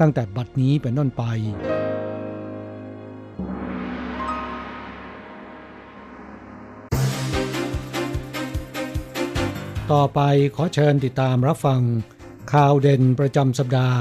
[0.01, 1.23] ตั้งแต่บัดนี้เป็นต้นไป
[9.93, 10.21] ต่อไป
[10.57, 11.81] ขอเชิญติดตามรับฟัง
[12.53, 13.99] ข่าวเด่นประจำสัปดาห์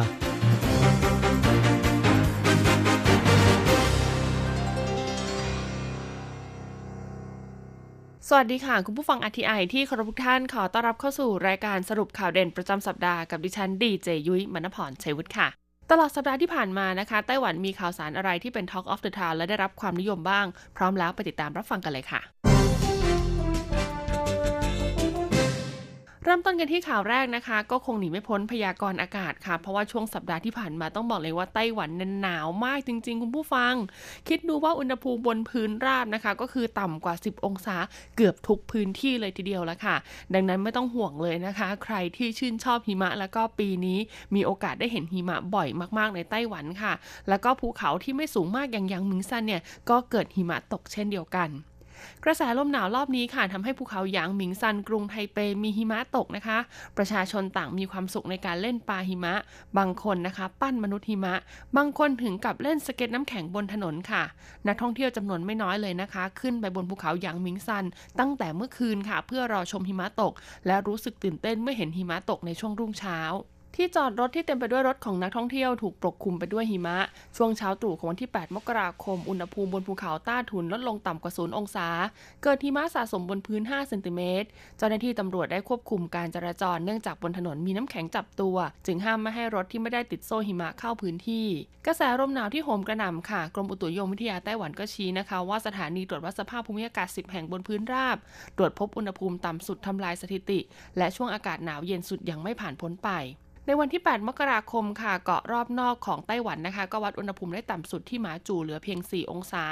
[8.35, 15.47] วัสดีค่ะ คุณผู้ฟังทีไอที่เคารพทุกท่านขอต้อนรับเข้าสู่รายการสรุปข่าวเด่นประจำสัปดาห์กับดิฉันดีเจยุ้ยมณพรชัยวุฒิค่ะ
[15.91, 20.45] ตลอดสัปดาห์ที่ผ่านมานะคะ ไต้หวันมีข่าวสารอะไรที่เป็น Talk of the Town และได้รับความนิยมบ้าง
[20.77, 22.52] พร้อมแล้วไปติดตามรับฟังกันเลยค่ะ
[26.25, 33.73] เริ่มต้นกันที่ข่าวแรกนะคะ ก็คงหนีไม่พ้นพยากรณ์อากาศค่ะ เพราะว่าช่วงสัปดาห์ที่ผ่านมาต้องบอกเลยว่าไต้หวันนั้นหนาวมากจริง ๆ คุณผู้ฟัง
[34.27, 37.77] คิดดูว่าอุณหภูมิบนพื้นราบนะคะ ก็คือต่ำกว่า 10 องศา
[38.15, 39.95] เกือบทุกพื้นที่เลยทีเดียวแล้วค่ะ
[40.33, 43.99] ดังนั้นไม่ต้องห่วงเลยนะคะ ใครที่ชื่นชอบหิมะ แล้วก็ปีนี้
[44.35, 46.93] มีโอกาสได้เห็นหิมะบ่อยมากๆในไต้หวันค่ะ
[47.29, 51.49] แล้วก็ภูเขาที่ไม่สูงมากอย่างยังมิงซันเนี่ยก็เกิดหิมะตกเช่นเดียวกัน
[52.23, 56.57] กระแสลมหนาวรอบนี้ค่ะทำให้ภูเขาหยางหมิงซันกรุงไทเปมีหิมะตกนะคะ
[56.97, 59.33] ประชาชนต่างมีความสุขในการเล่นปาหิมะ
[59.77, 61.35] บางคนนะคะ ปั้นมนุษย์หิมะ
[61.77, 64.23] บางคนถึงกับเล่นสเก็ตน้ำแข็งบนถนนค่ะ
[64.67, 67.85] นักท่องเที่ยวจำนวนไม่น้อยเลยนะคะ ขึ้นไปบนภูเขาหยางหมิงซัน
[68.19, 70.33] ตั้งแต่เมื่อคืนค่ะ เพื่อรอชมหิมะตก
[70.67, 73.19] และรู้สึกตื่นเต้นเมื่อเห็นหิมะตกในช่วงรุ่งเช้า
[73.77, 76.97] ที่จอดรถที่เต็มไปด้วยรถของนักท่องเที่ยวถูกปกคลุมไปด้วยหิมะ
[77.37, 81.87] ช่วงเช้าตรู่ของวันที่ 8 มกราคม อุณหภูมิบนภูเขาต้าทุนลดลงต่ำกว่า0องศา
[82.43, 84.47] เกิดหิมะสะสมบนพื้น 5 เซนติเมตร
[84.77, 91.47] เจ้าหน้าที่ตำรวจได้ควบคุมการจราจรเนื่องจากบนถนนมีน้ำแข็งจับตัว จึงห้ามไม่ให้รถที่ไม่ได้ติดโซ่หิมะเข้าพื้นที่
[91.85, 98.17] กระแสลมหนาวที่โหมกระหน่ำค่ะ กรมอุตุนิยมวิทยาไต้หวันก็ชี้นะคะว่าสถานีตรวจวัดสภาพภูมิอากาศ 10 แห่งบนพื้นราบ
[98.57, 100.59] ตรวจพบอุณหภูมิต่ำสุดทำลายสถิติ
[100.97, 103.11] และช่วงอากาศหนาวเย็นสุดยังไม่ผ่านพ้นไป
[103.67, 109.63] ในวันที่ 8 มกราคมค่ะ เกาะรอบนอกของไต้หวันนะคะ ก็วัดอุณหภูมิได้ต่ำสุดที่หมาจู่เหลือเพียง 4 องศา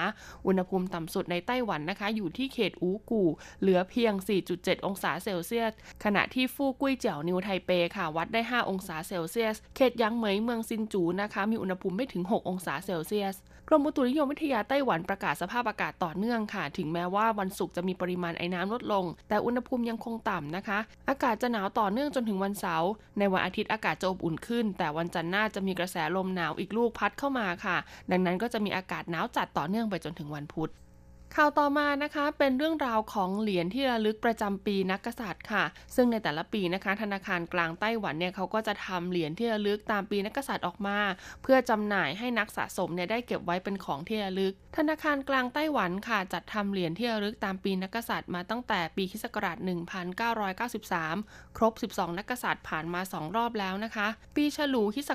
[0.46, 3.30] อุณหภูมิต่ำสุดในไต้หวันนะคะ อยู่ที่เขตอูกู่
[3.62, 4.14] เหลือเพียง
[4.50, 13.36] 4.7 องศาเซลเซียส ขณะที่ฟู่กุ้ยเจี่ยวนิวไทเปค่ะ วัดได้ 5 องศาเซลเซียส เขตหยางเหมยเมืองซินจูนะคะ มีอุณหภูมิไม่ถึง 6 องศาเซลเซียส
[13.72, 22.90] กรมอุตุนิยมวิทยาไต้หวันประกาศสภาพอากาศต่อเนื่องค่ะ ถึงแม้ว่าวันศุกร์จะมีปริมาณไอ้น้ำลดลง แต่อุณหภูมิยังคงต่ำนะคะ อากาศจะหนาวต่อเนื่องจนถึงวันเสาร์
[23.20, 27.78] ในวันอาทิตย์อากาศจะอบอุ่นขึ้น แต่วันจันทร์หน้าจะมีกระแสลมหนาวอีกลูกพัดเข้ามาค่ะ
[28.12, 30.72] ดังนั้นก็จะมีอากาศหนาวจัดต่อเนื่องไปจนถึงวันพุธ
[31.38, 35.64] ข่าวต่อมานะคะเป็นเรื่องราวของเหรียญที่ระลึกประจำปีนักกษัตริย์ค่ะ
[35.96, 40.98] ซึ่งในแต่ละปีนะคะ ธนาคารกลางไต้หวันเนี่ยเขาก็จะทำเหรียญที่ระลึกตามปีนักกษัตริย์ออกมา
[41.44, 55.12] เพื่อจำหน่ายให้นักสะสมเนี่ยได้เก็บไว้เป็นของที่ระลึก ธนาคารกลางไต้หวันค่ะ จัดทำเหรียญที่ระลึกตามปีนักกษัตริย์มาตั้งแต่ปีคศ1993 ครบ 12 นักกษัตริย์ผ่านมา 2 รอบแล้วนะคะ ปีฉลูคศ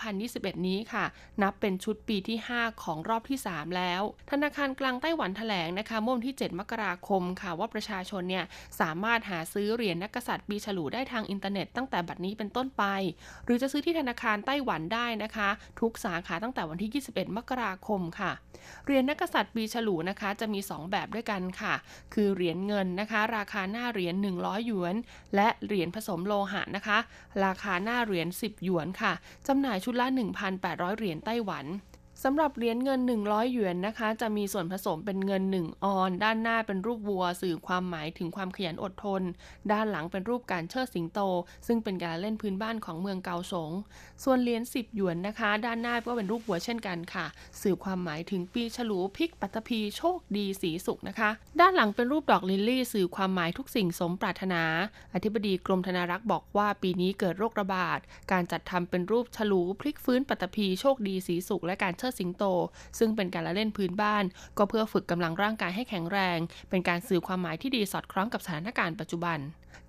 [0.00, 1.04] 2021 นี้ค่ะ
[1.42, 8.44] นับเป็นชุดปีที่ 5 ของรอบที่ 3 แล้ว ธนาคารกลางไต้หวันแถลงนะคะเมื่อวันที่ 7 มกราคมค่ะว่าประชาชนเนี่ย
[8.80, 12.84] สามารถหาซื้อเหรียญนักกษัตริย์ปีฉลูได้ทางอินเทอร์เน็ตตั้งแต่บัดนี้เป็นต้นไป
[13.44, 15.48] หรือจะซื้อที่ธนาคารไต้หวันได้นะคะ
[15.80, 18.32] ทุกสาขาตั้งแต่วันที่ 21 มกราคมค่ะ
[18.84, 21.74] เหรียญนักกษัตริย์ปีฉลูนะคะจะมี 2 แบบด้วยกันค่ะ
[22.14, 24.94] คือเหรียญเงินนะคะ ราคาหน้าเหรียญ100 หยวน
[25.34, 26.98] และเหรียญผสมโลหะนะคะ
[27.44, 29.12] ราคาหน้าเหรียญ10 หยวนค่ะ
[29.46, 30.06] จำหน่ายชุดละ
[30.52, 31.66] 1,800 เหรียญไต้หวัน
[32.26, 39.22] สำหรับเหรียญเงิน 100 หยวนนะคะ จะมีส่วนผสมเป็นเงิน 1 ออน ด้านหน้าเป็นรูปวัว สื่อความหมายถึงความขยันอดทน
[39.72, 41.20] ด้านหลังเป็นรูปการเชิดสิงโต
[41.66, 43.70] ซึ่งเป็นการเล่นพื้นบ้านของเมืองเกาสง
[44.24, 47.26] ส่วนเหรียญ 10 หยวนนะคะ ด้านหน้าก็เป็นรูปวัวเช่นกันค่ะ
[47.62, 51.30] สื่อความหมายถึงปีฉลูพลิกปัตตภีโชคดีสีสุขนะคะ
[51.60, 54.62] ด้านหลังเป็นรูปดอกลิลลี่ สื่อความหมายทุกสิ่งสมปรารถนา
[55.14, 57.98] อธิบดีกรมธนารักษ์บอกว่าปีนี้เกิดโรคระบาด
[58.32, 62.44] การจัดทำเป็นรูปฉลูพลิกฟื้นปัตตภีโชคดีสีสุขและการเชิดสิงโต
[62.98, 64.24] ซึ่งเป็นการละเล่นพื้นบ้าน
[64.58, 66.38] ก็เพื่อฝึกกำลังร่างกายให้แข็งแรง
[66.70, 69.38] เป็นการสื่อความหมายที่ดีสอดคล้องกับสถานการณ์ปัจจุบัน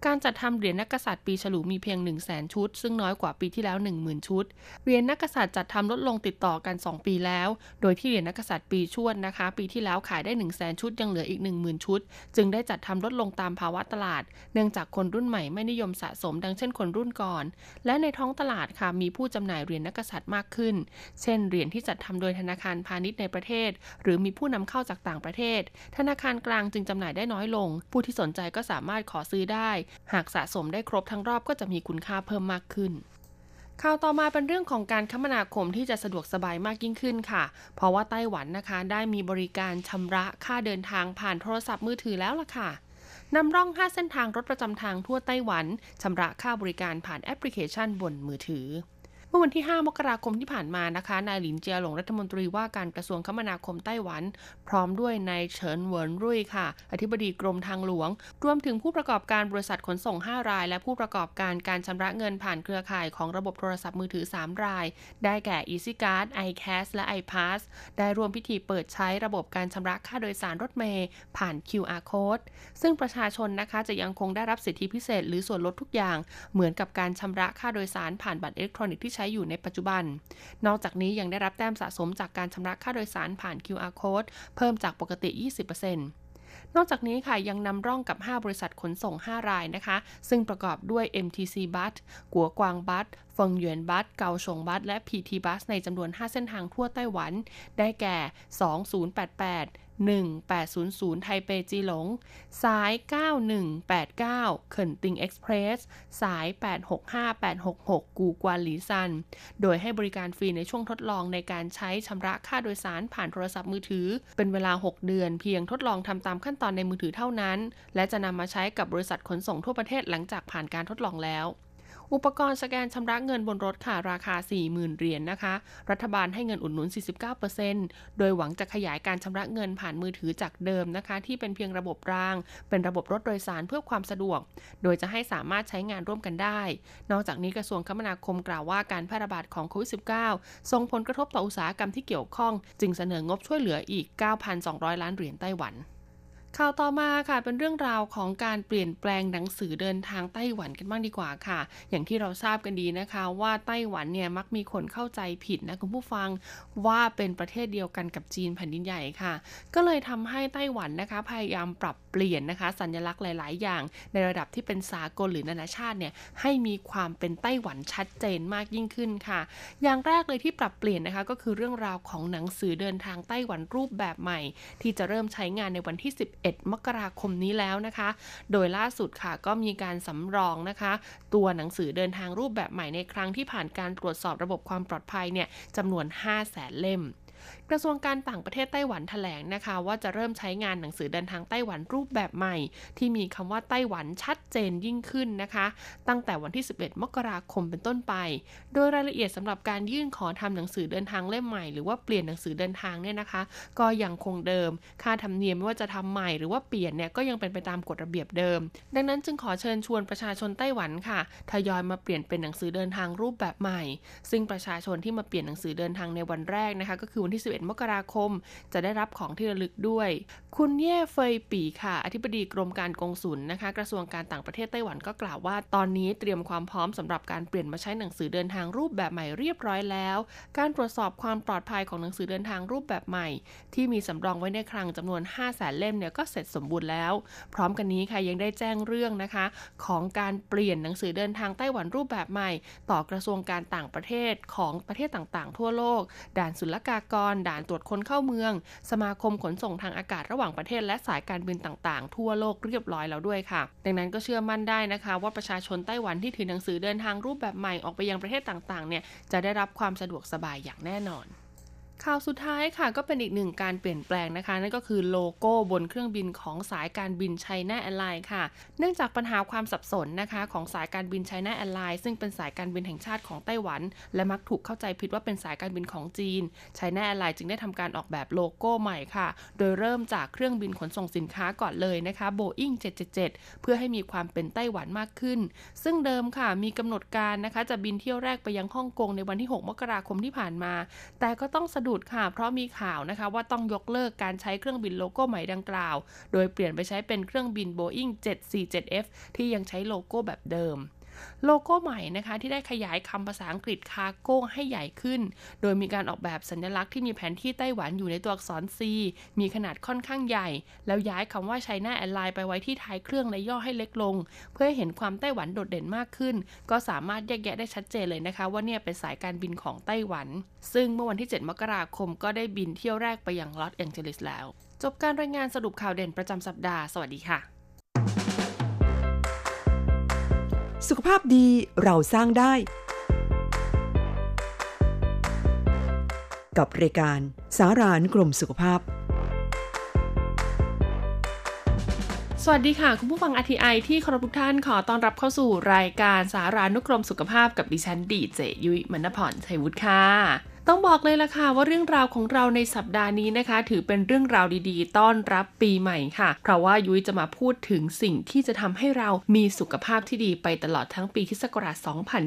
[0.05, 4.45] การจัดทำเหรียญนักกษัตริย์ปีฉลูมีเพียง 1 0 0 0 0แสนชุด ซึ่งน้อยกว่าปีที่แล้ว 10,000 ชุด
[4.83, 7.49] เหรียญนักกษัตริย์จัดทำลดลงติดต่อกัน 2 ปีแล้ว
[7.81, 11.99] โดยที่เหรียญนักกษัตริย์ปีชวดนะคะ ปีที่แล้วขายได้ 1 0 0 0 0แสนชุดยังเหลืออีก 10,000 ชุด
[12.35, 14.23] จึงได้จัดทำลดลงตามภาวะตลาด
[14.53, 17.45] เนื่องจากคนรุ่นใหม่ไม่นิยมสะสมดังเช่นคนรุ่นก่อน
[17.85, 20.75] และในท้องตลาดค่ะมีผู้จำหน่ายเหรียญนักกษัตริย์มากขึ้น
[21.21, 23.71] เช่นเหรียญที่จัดทำโดยธนาคารพาณิชย์ในประเทศ
[24.03, 25.61] หรือมีผู้นำเข้าจากต่างประเทศ
[25.97, 29.71] ธนาคารกลางจึงจำหน่ายได้น้อยลง ผู้ที่สนใจก็สามารถขอซื้อได้
[30.13, 32.93] หากสะสมได้ครบทั้งรอบก็จะมีคุณค่าเพิ่มมากขึ้น
[33.81, 37.43] ข่าวต่อมาเป็นเรื่องของการคมนาคมที่จะสะดวกสบายมากยิ่งขึ้นค่ะ
[37.75, 42.69] เพราะว่าไต้หวันนะคะ ได้มีบริการชำระค่าเดินทางผ่านโทรศัพท์มือถือแล้วล่ะค่ะ
[43.35, 45.65] นำร่อง 5 เส้นทางรถประจำทางทั่วไต้หวัน
[46.01, 48.67] ชำระค่าบริการผ่านแอปพลิเคชันบนมือถือ
[49.35, 54.23] มื่อวันที่ 5 มกราคมที่ผ่านมานะคะ นายหลินเจียหลงรัฐมนตรีว่าการกระทรวงคมนาคมไต้หวัน
[54.67, 58.09] พร้อมด้วยนายเฉินเหวินรุ่ยค่ะ อธิบดีกรมทางหลวง
[58.43, 64.85] รวมถึงผู้ประกอบการบริษัทขนส่ง 5 ราย และผู้ประกอบการการชำระเงินผ่านเครือข่ายของระบบโทรศัพท์มือถือ 3 ราย
[65.23, 67.59] ได้แก่ EasyCard, iCash และ iPass
[67.97, 72.43] ได้ร่วมพิธีเปิดใช้ระบบการชำระค่าโดยสารรถเมย์ผ่าน QR code
[72.81, 76.17] ซึ่งประชาชนนะคะจะยังคงได้รับสิทธิพิเศษ หรือส่วนลดทุกอย่าง
[76.53, 80.03] เหมือนกับการชำระค่าโดยสารผ่านบัตรอิเล็กทรอนิกส์ที่ใช้อยู่ในปัจจุบัน
[80.65, 85.95] นอกจากนี้ยังได้รับแต้มสะสมจากการชำระค่าโดยสารผ่าน QR code เพิ่มจากปกติ 20%
[86.75, 89.97] นอกจากนี้ค่ะยังนำร่องกับ 5 บริษัทขนส่ง 5 รายนะคะ
[90.29, 91.93] ซึ่งประกอบด้วย MTC Bus
[92.33, 97.31] กัวกวางบัสเฟิงหยวนบัสเกาชงบัสและ PT Bus ในจำนวน 5 เส้นทางทั่วไต้หวัน
[97.77, 98.17] ได้แก่
[99.03, 102.07] 2088 1800 ไทเปจีหลง
[102.63, 102.91] สาย
[103.81, 105.79] 9189 เขินติงเอ็กซ์เพรส
[106.21, 106.47] สาย
[107.11, 109.11] 865866 กูกวานหลีซัน
[109.61, 114.07] โดยให้บริการฟรีในช่วงทดลองในการใช้ชำระค่าโดยสารผ่านโทรศัพท์มือถือ
[114.37, 117.59] เป็นเวลา 6 เดือนเพียงทดลองทำตามขั้นตอนในมือถือเท่านั้น
[117.95, 121.47] และจะนำมาใช้กับบริษัทขนส่งทั่วประเทศหลังจากผ่านการทดลองแล้ว
[122.13, 124.35] อุปกรณ์สแกนชำระเงินบนรถค่ะราคา
[124.67, 125.53] 40,000 เหรียญนนะคะ
[125.91, 126.87] รัฐบาลให้เงินอุดหนุน
[127.53, 132.35] 49%โดยหวังจะขยายการชำระเงินผ่านมือถือจากเดิมนะคะ ที่เป็นเพียงระบบราง
[132.69, 134.39] เป็นระบบรถโดยสารเพื่อความสะดวก
[134.83, 136.61] โดยจะให้สามารถใช้งานร่วมกันได้
[137.11, 139.89] นอกจากนี้กระทรวงคมนาคมกล่าวว่าการแพร่ระบาดของโควิด
[140.31, 144.05] -19 ส่งผลกระทบต่ออุตสาหกรรมที่เกี่ยวข้อง จึงเสนองบช่วยเหลืออีก
[144.55, 145.75] 9,200 ล้านเหรียญไต้หวัน
[146.59, 151.59] ข่าวต่อมาค่ะเป็นเรื่องราวของการเปลี่ยนแปลงหนังสือเดินทางไต้หวันกันบ้างดีกว่าค่ะ
[151.89, 156.29] อย่างที่เราทราบกันดีนะคะ ว่าไต้หวันเนี่ยมักมีคนเข้าใจผิดนะคุณผู้ฟัง
[156.85, 159.33] ว่าเป็นประเทศเดียวกันกับจีนแผ่นดินใหญ่ค่ะ
[159.75, 163.81] ก็เลยทำให้ไต้หวันนะคะ พยายามปรับเปลี่ยนนะคะ สัญลักษณ์หลาย ๆ อย่าง
[164.13, 169.39] ในระดับที่เป็นสากลหรือนานาชาติเนี่ยให้มีความเป็นไต้หวันชัดเจนมากยิ่งขึ้นค่ะ
[169.83, 174.39] อย่างแรกเลยที่ปรับเปลี่ยนนะคะก็คือเรื่องราวของหนังสือเดินทางไต้หวันรูปแบบใหม่
[174.81, 178.09] ที่จะเริ่มใช้งานในวันที่11 11 มกราคมนี้แล้วนะคะ
[178.51, 180.93] โดยล่าสุดค่ะก็มีการสำรองนะคะ
[181.33, 185.47] ตัวหนังสือเดินทางรูปแบบใหม่ในครั้งที่ผ่านการตรวจสอบระบบความปลอดภัยเนี่ย
[185.77, 187.01] จำนวน 5 0 0แสนเล่ม
[187.69, 192.55] กระทรวงการต่างประเทศไต้หวันแถลงนะคะ ว่าจะเริ่มใช้งานหนังสือเดินทางไต้หวันรูปแบบใหม่
[192.97, 195.65] ที่มีคำว่าไต้หวันชัดเจนยิ่งขึ้นนะคะ
[196.07, 198.13] ตั้งแต่วันที่ 11 มกราคมเป็นต้นไป
[198.73, 203.41] โดยรายละเอียดสำหรับการยื่นขอทำหนังสือเดินทางเล่มใหม่ หรือว่าเปลี่ยนหนังสือเดินทางเนี่ยนะคะ
[203.79, 204.71] ก็ยังคงเดิม
[205.03, 208.59] ค่าธรรมเนียมไม่ว่าจะทำใหม่หรือว่าเปลี่ยนเนี่ยก็ยังเป็นไปตามกฎระเบียบเดิม
[208.95, 211.19] ดังนั้นจึงขอเชิญชวนประชาชนไต้หวันค่ะ
[211.51, 213.81] ทยอยมาเปลี่ยนเป็นหนังสือเดินทางรูปแบบใหม่
[214.31, 218.31] ซึ่งประชาชนที่มาเปลี่ยนหนังสือเดินทางในวันแรกนะคะ ก็คือวันที่11มกราคม
[218.73, 220.09] จะได้รับของที่ระลึกด้วย
[220.57, 230.17] คุณเย่เฟยปีค่ะ อธิบดีกรมการกงสุลนะคะ กระทรวงการต่างประเทศไต้หวันก็กล่าวว่าตอนนี้เตรียมความพร้อมสำหรับการเปลี่ยนมาใช้หนังสือเดินทางรูปแบบใหม่เรียบร้อยแล้ว
[230.57, 233.27] การตรวจสอบความปลอดภัยของหนังสือเดินทางรูปแบบใหม่
[233.73, 237.13] ที่มีสำรองไว้ในคลังจำนวน 5 0 0แสนเล่มเนี่ยก็เสร็จสมบูรณ์แล้ว
[237.55, 239.45] พร้อมกันนี้ค่ะยังได้แจ้งเรื่องนะคะ
[239.85, 242.51] ของการเปลี่ยนหนังสือเดินทางไต้หวันรูปแบบใหม่
[242.89, 246.01] ต่อกระทรวงการต่างประเทศของประเทศต่างๆ ทั่วโลก
[246.37, 248.53] ด่านศุลกากรด่านตรวจคนเข้าเมือง
[248.91, 261.27] สมาคมขนส่งทางอากาศระหว่างประเทศ และสายการบินต่างๆ ทั่วโลกเรียบร้อยแล้วด้วยค่ะ ดังนั้นก็เชื่อมั่นได้นะคะ ว่าประชาชนไต้หวันที่ถือหนังสือเดินทางรูปแบบใหม่ออกไปยังประเทศต่างๆเนี่ยจะได้รับความสะดวกสบายอย่างแน่นอน
[262.03, 268.43] ข่าวสุดท้ายค่ะก็เป็นอีกหนึ่งการเปลี่ยนแปลงนะคะ นั่นก็คือโลโก้บนเครื่องบินของสายการบินไชน่าแอร์ไลน์ค่ะ
[268.79, 273.81] เนื่องจากปัญหาความสับสนนะคะของสายการบินไชน่าแอร์ไลน์ซึ่งเป็นสายการบินแห่งชาติของไต้หวัน
[274.15, 276.41] และมักถูกเข้าใจผิดว่าเป็นสายการบินของจีน
[276.75, 282.75] ไชน่าแอร์ไลน์จึงได้ทำการออกแบบโลโก้ใหม่ค่ะ โดยเริ่มจากเครื่องบินขนส่งสินค้าก่อนเลยนะคะ Boeing
[283.19, 285.39] 777 เพื่อให้มีความเป็นไต้หวันมากขึ้น
[285.83, 290.73] ซึ่งเดิมค่ะมีกำหนดการนะคะจะบินเที่ยวแรกไปยังฮ่องกงในวันที่ 6 มกราคมที่ผ่านมา
[291.21, 295.95] แต่ก็ต้องสะดุดค่ะ เพราะมีข่าวนะคะว่าต้องยกเลิกการใช้เครื่องบินโลโก้ใหม่ดังกล่าว
[296.33, 300.77] โดยเปลี่ยนไปใช้เป็นเครื่องบิน Boeing 747F ที่ยังใช้โลโก้แบบเดิม
[301.45, 305.21] โลโก้ใหม่นะคะ ที่ได้ขยายคำภาษาอังกฤษคาโก้ให้ใหญ่ขึ้น
[305.61, 308.79] โดยมีการออกแบบสัญลักษณ์ที่มีแผนที่ไต้หวันอยู่ในตัวอักษร C
[309.39, 310.47] มีขนาดค่อนข้างใหญ่
[310.87, 314.15] แล้วย้ายคำว่าไชน่าแอนไลน์ไปไว้ที่ท้ายเครื่องและย่อให้เล็กลง
[314.53, 316.35] เพื่อให้เห็นความไต้หวันโดดเด่นมากขึ้น
[316.69, 320.27] ก็สามารถแยกแยะได้ชัดเจนเลยนะคะ ว่าเนี่ยเป็นสายการบินของไต้หวัน
[320.73, 324.45] ซึ่งเมื่อวันที่ 7 มกราคมก็ได้บินเที่ยวแรกไปยังลอสแองเจลิสแล้ว
[324.83, 327.54] จบการรายงานสรุปข่าวเด่นประจำสัปดาห์ สวัสดีค่ะ
[330.87, 331.47] สุขภาพดี
[331.83, 332.53] เราสร้างได้
[336.57, 337.19] กับรายการ
[337.57, 338.79] สารานกรมสุขภาพ
[342.43, 361.75] สวัสดีค่ะ คุณผู้ฟังอทีไอที่คารพทุกท่านขอต้อนรับเข้าสู่รายการสารานุกรมสุขภาพกับดิฉันดีเจยุ้ยมณพรชัยวุฒิค่ะ ต้องบอกเลยล่ะค่ะว่าเรื่องราวของเราในสัปดาห์นี้นะคะ ถือเป็นเรื่องราวดีๆ ต้อนรับปีใหม่ค่ะ เพราะว่ายุ้ยจะมาพูดถึงสิ่งที่จะทำให้เรามีสุขภาพที่ดีไปตลอดทั้งปีคิศกราช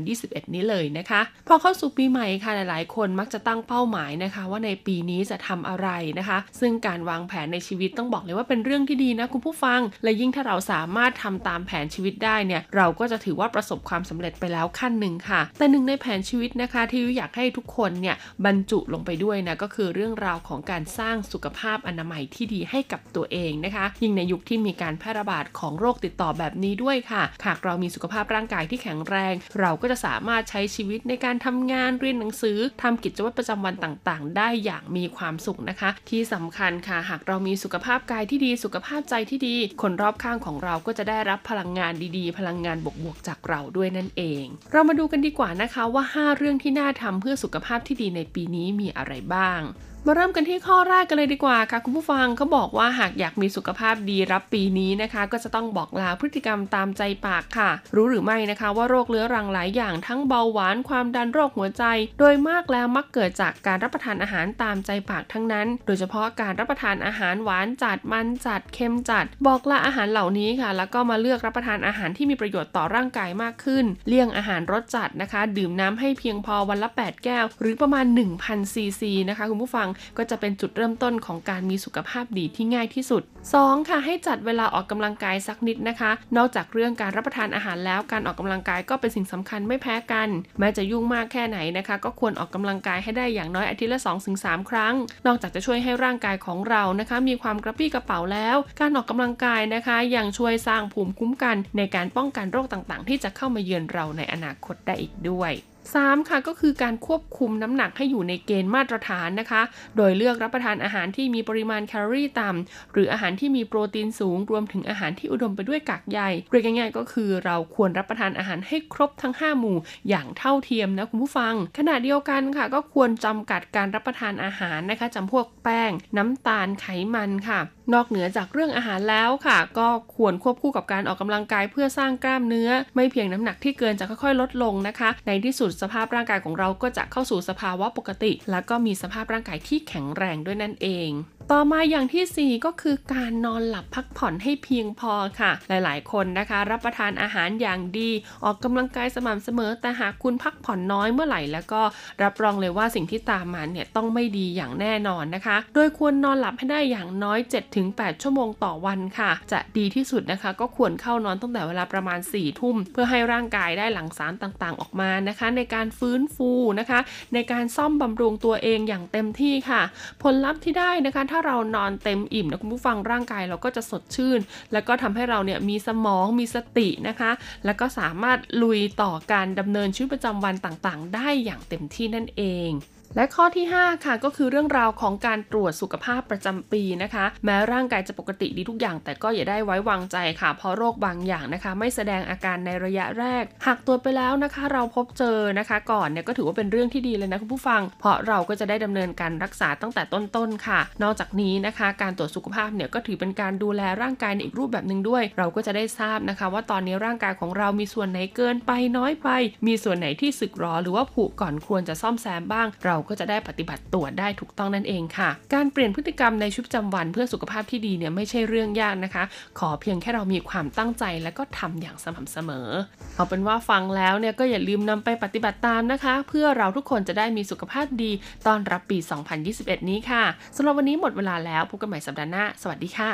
[0.02, 18.16] 2021 นี้เลยนะคะ พอเข้าสู่ปีใหม่ค่ะหลายๆ คนมักจะตั้งเป้าหมายนะคะ ว่าในปีนี้จะทำอะไรนะคะ ซึ่งการวางแผนในชีวิตต้องบอกเลยว่าเป็นเรื่องที่ดีนะคุณผู้ฟัง และยิ่งถ้าเราสามารถทำตามแผนชีวิตได้เนี่ยเราก็จะถือว่าประสบความสำเร็จไปแล้วขั้นหนึ่งค่ะ แต่หนึ่งในแผนชีวิตนะคะ ที่ยุ้ยอยากให้ทุกคนเนี่ย
[18.46, 49.60] บรรจุลงไปด้วยนะก็คือเรื่องราวของการสร้างสุขภาพอนามัยที่ดีให้กับตัวเองนะคะ ยิ่งในยุคที่มีการแพร่ระบาดของโรคติดต่อแบบนี้ด้วยค่ะ หากเรามีสุขภาพร่างกายที่แข็งแรง เราก็จะสามารถใช้ชีวิตในการทำงานเรียนหนังสือทำกิจวัตรประจำวันต่างๆ ได้อย่างมีความสุขนะคะ ที่สำคัญค่ะ หากเรามีสุขภาพกายที่ดีสุขภาพใจที่ดี คนรอบข้างของเราก็จะได้รับพลังงานดีๆ พลังงานบวกๆจากเราด้วยนั่นเอง เรามาดูกันดีกว่านะคะว่า 5 เรื่องที่น่าทำเพื่อสุขภาพที่ดีในในปีนี้มีอะไรบ้าง
[50.06, 61.84] มาเริ่มกันที่ข้อแรกกันเลยดีกว่าค่ะคุณผู้ฟังเขาบอกว่าหากอยากมีสุขภาพดีรับปีนี้นะคะ ก็จะต้องบอกลาพฤติกรรมตามใจปากค่ะ รู้หรือไม่นะคะว่าโรคเรื้อรังหลายอย่างทั้งเบาหวานความดันโรคหัวใจ
[62.18, 78.06] โดยมากแล้วมักเกิดจากการรับประทานอาหารตามใจปากทั้งนั้น โดยเฉพาะการรับประทานอาหารหวานจัดมันจัดเค็มจัด บอกลาอาหารเหล่านี้ค่ะ แล้วก็มาเลือกรับประทานอาหารที่มีประโยชน์ต่อร่างกายมากขึ้น เลี่ยงอาหารรสจัดนะคะ ดื่มน้ำให้เพียงพอวันละ 8 แก้ว หรือประมาณ
[78.40, 79.87] 1,000ซีซีนะคะคุณผู้ฟัง
[80.18, 83.22] ก็จะเป็นจุดเริ่มต้นของการมีสุขภาพดีที่ง่ายที่สุด
[83.54, 83.88] 2.
[83.88, 90.28] ค่ะให้จัดเวลาออกกำลังกายสักนิดนะคะ นอกจากเรื่องการรับประทานอาหารแล้วการออกกำลังกายก็เป็นสิ่งสำคัญไม่แพ้กัน
[90.58, 94.00] แม้จะยุ่งมากแค่ไหนนะคะ ก็ควรออกกำลังกายให้ได้อย่างน้อยอาทิตย์ละ
[94.34, 94.94] 2-3 ครั้ง
[95.26, 105.52] นอกจากจะช่วยให้ร่างกายของเรานะคะ มีความกระปี้กระเป๋าแล้ว การออกกำลังกายนะคะ ยังช่วยสร้างภูมิคุ้มกัน ในการป้องกันโรคต่างๆ ที่จะเข้ามาเยือนเราในอนาคตได้อีกด้วย
[105.96, 109.62] 3ค่ะก็คือการควบคุมน้ำหนักให้อยู่ในเกณฑ์มาตรฐานนะคะ
[109.96, 119.76] โดยเลือกรับประทานอาหารที่มีปริมาณแคลอรี่ต่ำหรืออาหารที่มีโปรตีนสูง รวมถึงอาหารที่อุดมไปด้วยกากใยเรียกง่ายๆ ก็คือเราควรรับประทานอาหารให้ครบทั้ง 5 หมู่
[120.08, 127.60] อย่างเท่าเทียมนะคุณผู้ฟัง ขณะเดียวกันค่ะ ก็ควรจำกัดการรับประทานอาหารนะคะจำพวกแป้ง น้ำตาลไขมันค่ะ
[127.94, 141.10] นอกเหนือจากเรื่องอาหารแล้วค่ะ ก็ควรควบคู่กับการออกกำลังกายเพื่อสร้างกล้ามเนื้อ ไม่เพียงน้ำหนักที่เกินจะค่อยๆ ลดลงนะคะ ในที่สุดสภาพร่างกายของเราก็จะเข้าสู่สภาวะปกติ แล้วก็มีสภาพร่างกายที่แข็งแรงด้วยนั่นเอง
[141.52, 148.10] ต่อมาอย่างที่ 4 ก็คือการนอนหลับพักผ่อนให้เพียงพอค่ะ หลายๆ คนนะคะ รับประทานอาหารอย่างดี
[148.44, 151.82] ออกกำลังกายสม่ำเสมอ แต่หากคุณพักผ่อนน้อยเมื่อไหร่แล้วก็
[152.22, 157.38] รับรองเลยว่าสิ่งที่ตามมาเนี่ยต้องไม่ดีอย่างแน่นอนนะคะ โดยควรนอนหลับให้ได้อย่างน้อย
[157.80, 167.00] 7-8 ชั่วโมงต่อวันค่ะ จะดีที่สุดนะคะ ก็ควรเข้านอนตั้งแต่เวลาประมาณ4ทุ่ม เพื่อให้ร่างกายได้หลั่งสารต่างๆ ออกมานะคะ ในการฟื้นฟูนะคะ
[167.34, 169.82] ในการซ่อมบำรุงตัวเองอย่างเต็มที่ค่ะ
[170.22, 174.40] ผลลัพธ์ที่ได้นะคะถ้าเรานอนเต็มอิ่มนะคุณผู้ฟังร่างกายเราก็จะสดชื่น
[174.72, 177.30] แล้วก็ทำให้เราเนี่ยมีสมองมีสตินะคะ
[177.64, 182.70] แล้วก็สามารถลุยต่อการดำเนินชีวิตประจำวันต่างๆ ได้อย่างเต็มที่นั่นเอง
[183.16, 209.28] และข้อที่ 5 ค่ะก็คือเรื่องราวของการตรวจสุขภาพประจำปีนะคะ แม้ร่างกายจะปกติดีทุกอย่าง แต่ก็อย่าได้ไว้วางใจค่ะ เพราะโรคบางอย่างนะคะ ไม่แสดงอาการในระยะแรก หากตรวจไปแล้วนะคะ เราพบเจอนะคะ ก่อนเนี่ยก็ถือว่าเป็นเรื่องที่ดีเลยนะคุณผู้ฟัง เพราะเราก็จะได้ดำเนินการรักษาตั้งแต่ต้นๆค่ะ นอกจากนี้นะคะ การตรวจสุขภาพเนี่ยก็ถือเป็นการดูแลร่างกายในอีกรูปแบบหนึ่งด้วย เราก็จะได้ทราบนะคะ ว่าตอนนี้ร่างกายของเรามีส่วนไหนเกินไปน้อยไป
[209.66, 219.24] มีส่วนไหนที่สึกหรอหรือว่าผุก่อนควรจะซ่อมแซมบ้างเราก็จะได้ปฏิบัติตัวได้ถูกต้องนั่นเองค่ะ การเปลี่ยนพฤติกรรมในชีวิตประจำวันเพื่อสุขภาพที่ดีเนี่ยไม่ใช่เรื่องยากนะคะ
[219.58, 222.68] ขอเพียงแค่เรามีความตั้งใจและก็ทำอย่างสม่ำเสมอ
[223.16, 228.10] เอาเป็นว่าฟังแล้วเนี่ยก็อย่าลืมนำไปปฏิบัติตามนะคะ เพื่อเราทุกคนจะได้มีสุขภาพดี
[228.46, 228.98] ตอนรับปี
[229.44, 230.24] 2021 นี้ค่ะ
[230.56, 233.10] สำหรับวันนี้หมดเวลาแล้วพบกันใหม่สัปดาห์หน้า สวัสดีค่ะ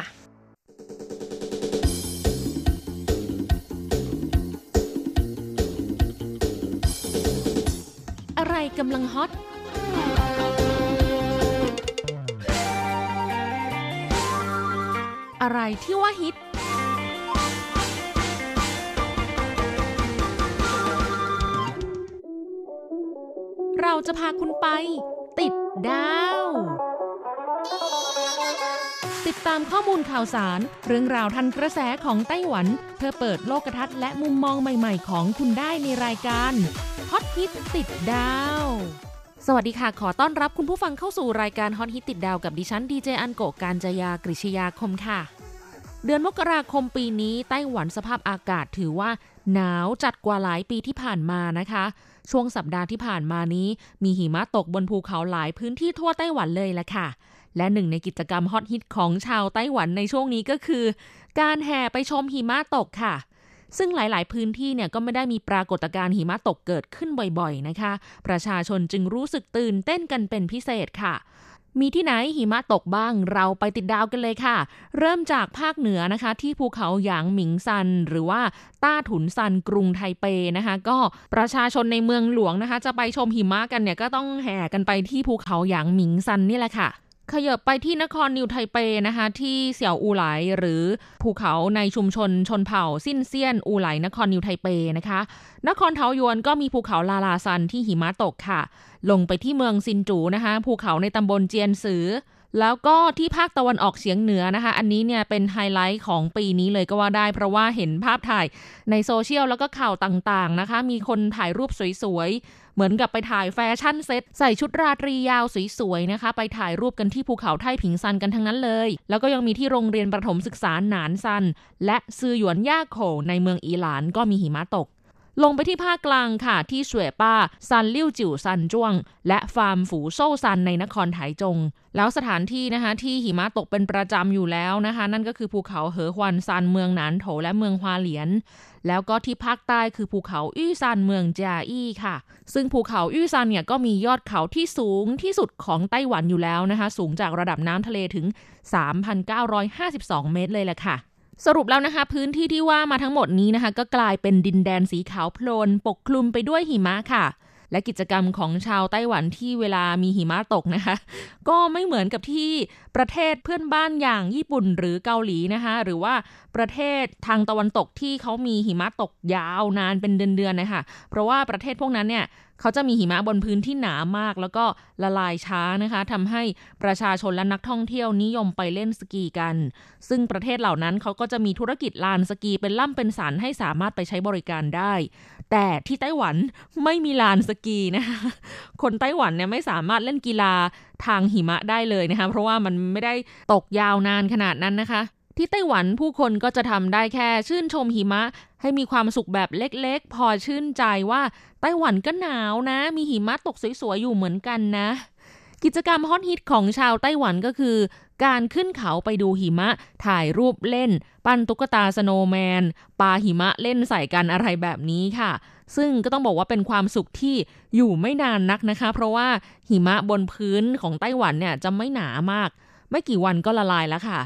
[8.38, 9.30] อะไรกำลังฮอต
[15.44, 16.34] อะไรที่ว่าฮิต
[23.82, 24.66] เราจะพาคุณไป
[25.40, 25.54] ติด
[25.88, 26.44] ดาว
[29.26, 36.52] ติดตามข้อมูลข่าวสาร เรื่องราวทันกระแสของไต้หวัน เพื่อเปิดโลกทัศน์และมุมมองใหม่ ๆ ของคุณได้ในรายการ
[37.10, 38.34] ฮอตฮิตติดดา
[38.64, 38.66] ว
[39.46, 45.33] สวัสดีค่ะ ขอต้อนรับคุณผู้ฟังเข้าสู่รายการฮอตฮิตติดดาวกับดิฉันดีเจอันโกการจยากริชยาคมค่ะ
[46.04, 49.10] เดือนมกราคมปีนี้ไต้หวันสภาพอากาศถือว่า
[49.54, 51.84] หนาวจัดกว่าหลายปีที่ผ่านมานะคะ
[52.30, 53.68] ช่วงสัปดาห์ที่ผ่านมานี้
[54.04, 57.08] มีหิมะตกบนภูเขาหลายพื้นที่ทั่วไต้หวันเลยละค่ะ
[57.56, 60.84] และหนึ่งในกิจกรรมฮอตฮิตของชาวไต้หวันในช่วงนี้ก็คือ
[61.40, 63.14] การแห่ไปชมหิมะตกค่ะ
[63.78, 67.92] ซึ่งหลาย ๆ พื้นที่เนี่ยก็ไม่ได้มีปรากฏการณ์หิมะตกเกิดขึ้นบ่อย ๆ นะคะ
[68.26, 71.14] ประชาชนจึงรู้สึกตื่นเต้นกันเป็นพิเศษค่ะ
[71.80, 74.56] มีที่ไหนหิมะตกบ้างเราไปติดดาวกันเลยค่ะ
[74.98, 78.40] เริ่มจากภาคเหนือนะคะ ที่ภูเขาหยางหมิงซัน หรือว่า
[78.84, 80.24] ต้าถุนซันกรุงไทเป
[80.56, 80.98] นะคะ ก็
[81.34, 86.88] ประชาชนในเมืองหลวงนะคะ จะไปชมหิมะกันเนี่ยก็ต้องแห่กันไปที่ภูเขาหยางหมิงซันนี่แหละค่ะ
[87.32, 88.76] ขยับไปที่นครนิวไทเป
[89.06, 90.24] นะคะที่เสี่ยวอูไหล
[90.58, 90.82] หรือ
[91.22, 94.66] ภูเขาในชุมชนชนเผ่าสิ้นเซียนอูไหลนครนิวไทเป
[94.98, 95.20] นะคะ
[95.68, 98.60] นครเถาหยวนก็มีภูเขาลาลาซันที่หิมะตกค่ะ
[99.10, 102.04] ลงไปที่เมืองซินจูนะคะ ภูเขาในตำบลเจียนซือ
[102.60, 108.46] แล้วก็ที่ภาคตะวันออกเฉียงเหนือนะคะ อันนี้เนี่ยเป็นไฮไลท์ของปีนี้เลยก็ว่าได้ เพราะว่าเห็นภาพถ่าย
[108.90, 111.70] ในโซเชียลแล้วก็ข่าวต่างๆนะคะ มีคนถ่ายรูป
[112.02, 115.44] สวยๆ เหมือนกับไปถ่ายแฟชั่นเซ็ตใส่ชุดราตรียาว
[115.78, 121.44] สวยๆนะคะ ไปถ่ายรูปกันที่ภูเขาไทผิงซันกันทั้งนั้นเลย แล้วก็ยังมีที่โรงเรียนประถมศึกษาหนานซัน
[121.86, 124.86] และซือหยวนย่าโขในเมืองอีหลานก็มีหิมะตก
[125.42, 127.34] ลงไปที่ภาคกลางค่ะที่สวยป้า
[127.68, 128.92] ซันลิ่วจิ๋วซันจ้วง
[129.28, 131.58] และฟาร์มฝูโซ่ซันในนครไถจง
[131.96, 138.28] แล้วสถานที่นะคะที่หิมะตกเป็นประจำอยู่แล้วนะคะ นั่นก็คือภูเขาเหอฮวนซันเมืองหนานโถและเมืองฮวาเหลียน
[138.86, 142.16] แล้วก็ที่ภาคใต้คือภูเขาอี้ซันเมืองจาอี้ค่ะ
[142.54, 148.26] ซึ่งภูเขาอี้ซันเนี่ยก็มียอดเขาที่สูงที่สุดของไต้หวันอยู่แล้วนะคะ สูงจากระดับน้ำทะเลถึง
[149.30, 150.96] 3,952 เมตรเลยแหละค่ะ
[151.44, 157.26] สรุปแล้วนะคะ พื้นที่ที่ว่ามาทั้งหมดนี้นะคะ ก็กลายเป็นดินแดนสีขาวโพลน ปกคลุมไปด้วยหิมะค่ะ
[157.70, 160.96] และกิจกรรมของชาวไต้หวันที่เวลามีหิมะตกนะคะ
[161.48, 162.50] ก็ไม่เหมือนกับที่
[162.96, 166.14] ประเทศเพื่อนบ้านอย่างญี่ปุ่นหรือเกาหลีนะคะ หรือว่า
[166.56, 172.24] ประเทศทางตะวันตกที่เขามีหิมะตกยาวนานเป็นเดือนๆนะคะเพราะว่าประเทศพวกนั้นเนี่ย
[172.60, 174.64] เขาจะมีหิมะบนพื้นที่หนามาก แล้วก็
[175.02, 176.42] ละลายช้านะคะทำให้
[176.82, 179.56] ประชาชนและนักท่องเที่ยวนิยมไปเล่นสกีกัน
[180.08, 184.94] ซึ่งประเทศเหล่านั้นเขาก็จะมีธุรกิจลานสกีเป็นล่ำเป็นสันให้สามารถไปใช้บริการได้
[185.50, 186.36] แต่ที่ไต้หวัน
[186.84, 188.18] ไม่มีลานสกีนะคะ
[188.82, 190.52] คนไต้หวันเนี่ยไม่สามารถเล่นกีฬา
[191.06, 193.14] ทางหิมะได้เลยนะคะเพราะว่ามันไม่ได้
[193.52, 195.02] ตกยาวนานขนาดนั้นนะคะ
[195.36, 198.22] ที่ไต้หวันผู้คนก็จะทำได้แค่ชื่นชมหิมะ
[198.60, 201.22] ให้มีความสุขแบบเล็กๆ พอชื่นใจว่า
[201.60, 204.88] ไต้หวันก็หนาวนะ มีหิมะตกสวยๆอยู่เหมือนกันนะ
[205.64, 207.76] กิจกรรมฮอตฮิตของชาวไต้หวันก็คือ
[208.24, 209.68] การขึ้นเขาไปดูหิมะ
[210.04, 210.90] ถ่ายรูปเล่น
[211.26, 212.62] ปั้นตุ๊กตาสโนว์แมน
[213.00, 215.32] ปาหิมะเล่นใส่กันอะไรแบบนี้ค่ะ
[215.76, 217.36] ซึ่งก็ต้องบอกว่าเป็นความสุขที่
[217.76, 219.28] อยู่ไม่นานนักนะคะ เพราะว่า
[219.68, 222.50] หิมะบนพื้นของไต้หวันเนี่ยจะไม่หนามาก
[222.90, 224.20] ไม่กี่วันก็ละลายแล้วค่ะ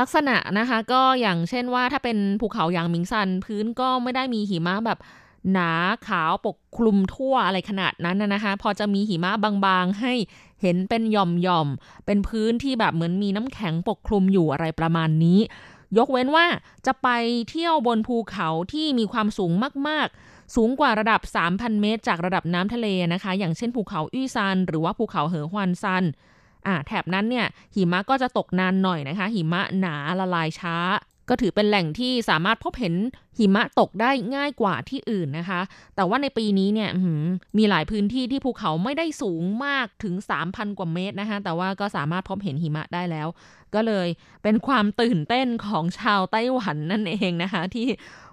[0.00, 4.98] ลักษณะนะคะ ก็อย่างเช่นว่าถ้าเป็นภูเขาอย่างมิงซัน พื้นก็ไม่ได้มีหิมะแบบ
[5.52, 5.72] หนา
[6.06, 10.14] ขาวปกคลุมทั่วอะไรขนาดนั้นนะคะ พอจะมีหิมะบางๆ ให้
[10.62, 11.14] เห็นเป็นห
[11.46, 15.38] ย่อมๆ เป็นพื้นที่แบบเหมือนมีน้ำแข็งปกคลุมอยู่อะไรประมาณนี้
[15.98, 16.46] ยกเว้นว่า
[16.86, 17.08] จะไป
[17.50, 19.52] เที่ยวบนภูเขาที่มีความสูง
[19.88, 26.04] มากๆ สูงกว่าระดับ 3,000 เมตร จากระดับน้ำทะเลนะคะ อย่างเช่นภูเขาอี้ซัน หรือว่าภูเขาเหอฮวนซัน
[26.66, 30.76] อ่าแถบนั้นเนี่ยหิมะก็จะตกนานหน่อยนะคะ หิมะหนาละลายช้า
[31.28, 32.94] ก็ถือเป็นแหล่งที่สามารถพบเห็น
[33.38, 35.60] หิมะตกได้ง่ายกว่าที่อื่นนะคะ
[35.96, 36.90] แต่ว่าในปีนี้เนี่ย
[37.58, 40.14] มีหลายพื้นที่ที่ภูเขาไม่ได้สูงมากถึง
[40.46, 43.28] 3,000 กว่าเมตรนะคะ แต่ว่าก็สามารถพบเห็นหิมะได้แล้ว
[43.74, 44.08] ก็เลย
[44.42, 47.86] เป็นความตื่นเต้นของชาวไต้หวันนั่นเองนะคะ ที่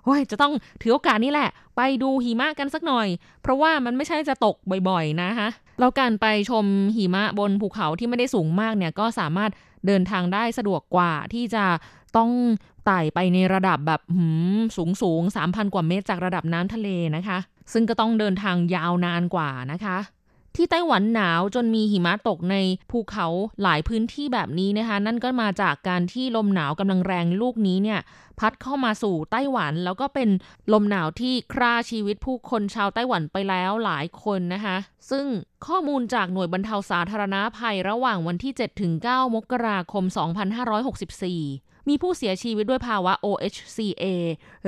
[0.03, 3.07] โอ้ยจะต้องถือโอกาสนี้แหละ ไปดูหิมะกันสักหน่อย
[3.41, 4.55] เพราะว่ามันไม่ใช่จะตก
[4.89, 9.51] บ่อยๆนะคะแล้วการไปชมหิมะบนภูเขาที่ไม่ได้สูงมากเนี่ยก็สามารถ
[9.87, 11.65] เดินทางได้สะดวกกว่าที่จะ
[12.17, 12.31] ต้อง
[12.85, 14.01] ไต่ไปในระดับแบบ
[14.77, 17.39] สูงสูงสามพันกว่าเมตรจากระดับน้ำทะเลนะคะ
[17.73, 19.97] ซึ่งก็ต้องเดินทางยาวนานกว่านะคะ
[20.57, 22.55] ที่ไต้หวันหนาวจนมีหิมะตกใน
[22.91, 23.27] ภูเขา
[23.61, 27.99] หลายพื้นที่แบบนี้นะคะ นั่นก็มาจากการที่ลมหนาวกำลังแรงลูกนี้เนี่ย
[28.39, 30.29] พัดเข้ามาสู่ไต้หวัน แล้วก็เป็น
[30.73, 34.77] ลมหนาวที่ฆ่าชีวิตผู้คนชาวไต้หวันไปแล้วหลายคนนะคะ
[35.09, 35.25] ซึ่ง
[35.67, 38.53] ข้อมูลจากหน่วยบรรเทาสาธารณาภัยระหว่างวันที่
[38.93, 40.03] 7-9มกราคม
[41.17, 44.05] 2564 มีผู้เสียชีวิตด้วยภาวะ OHCA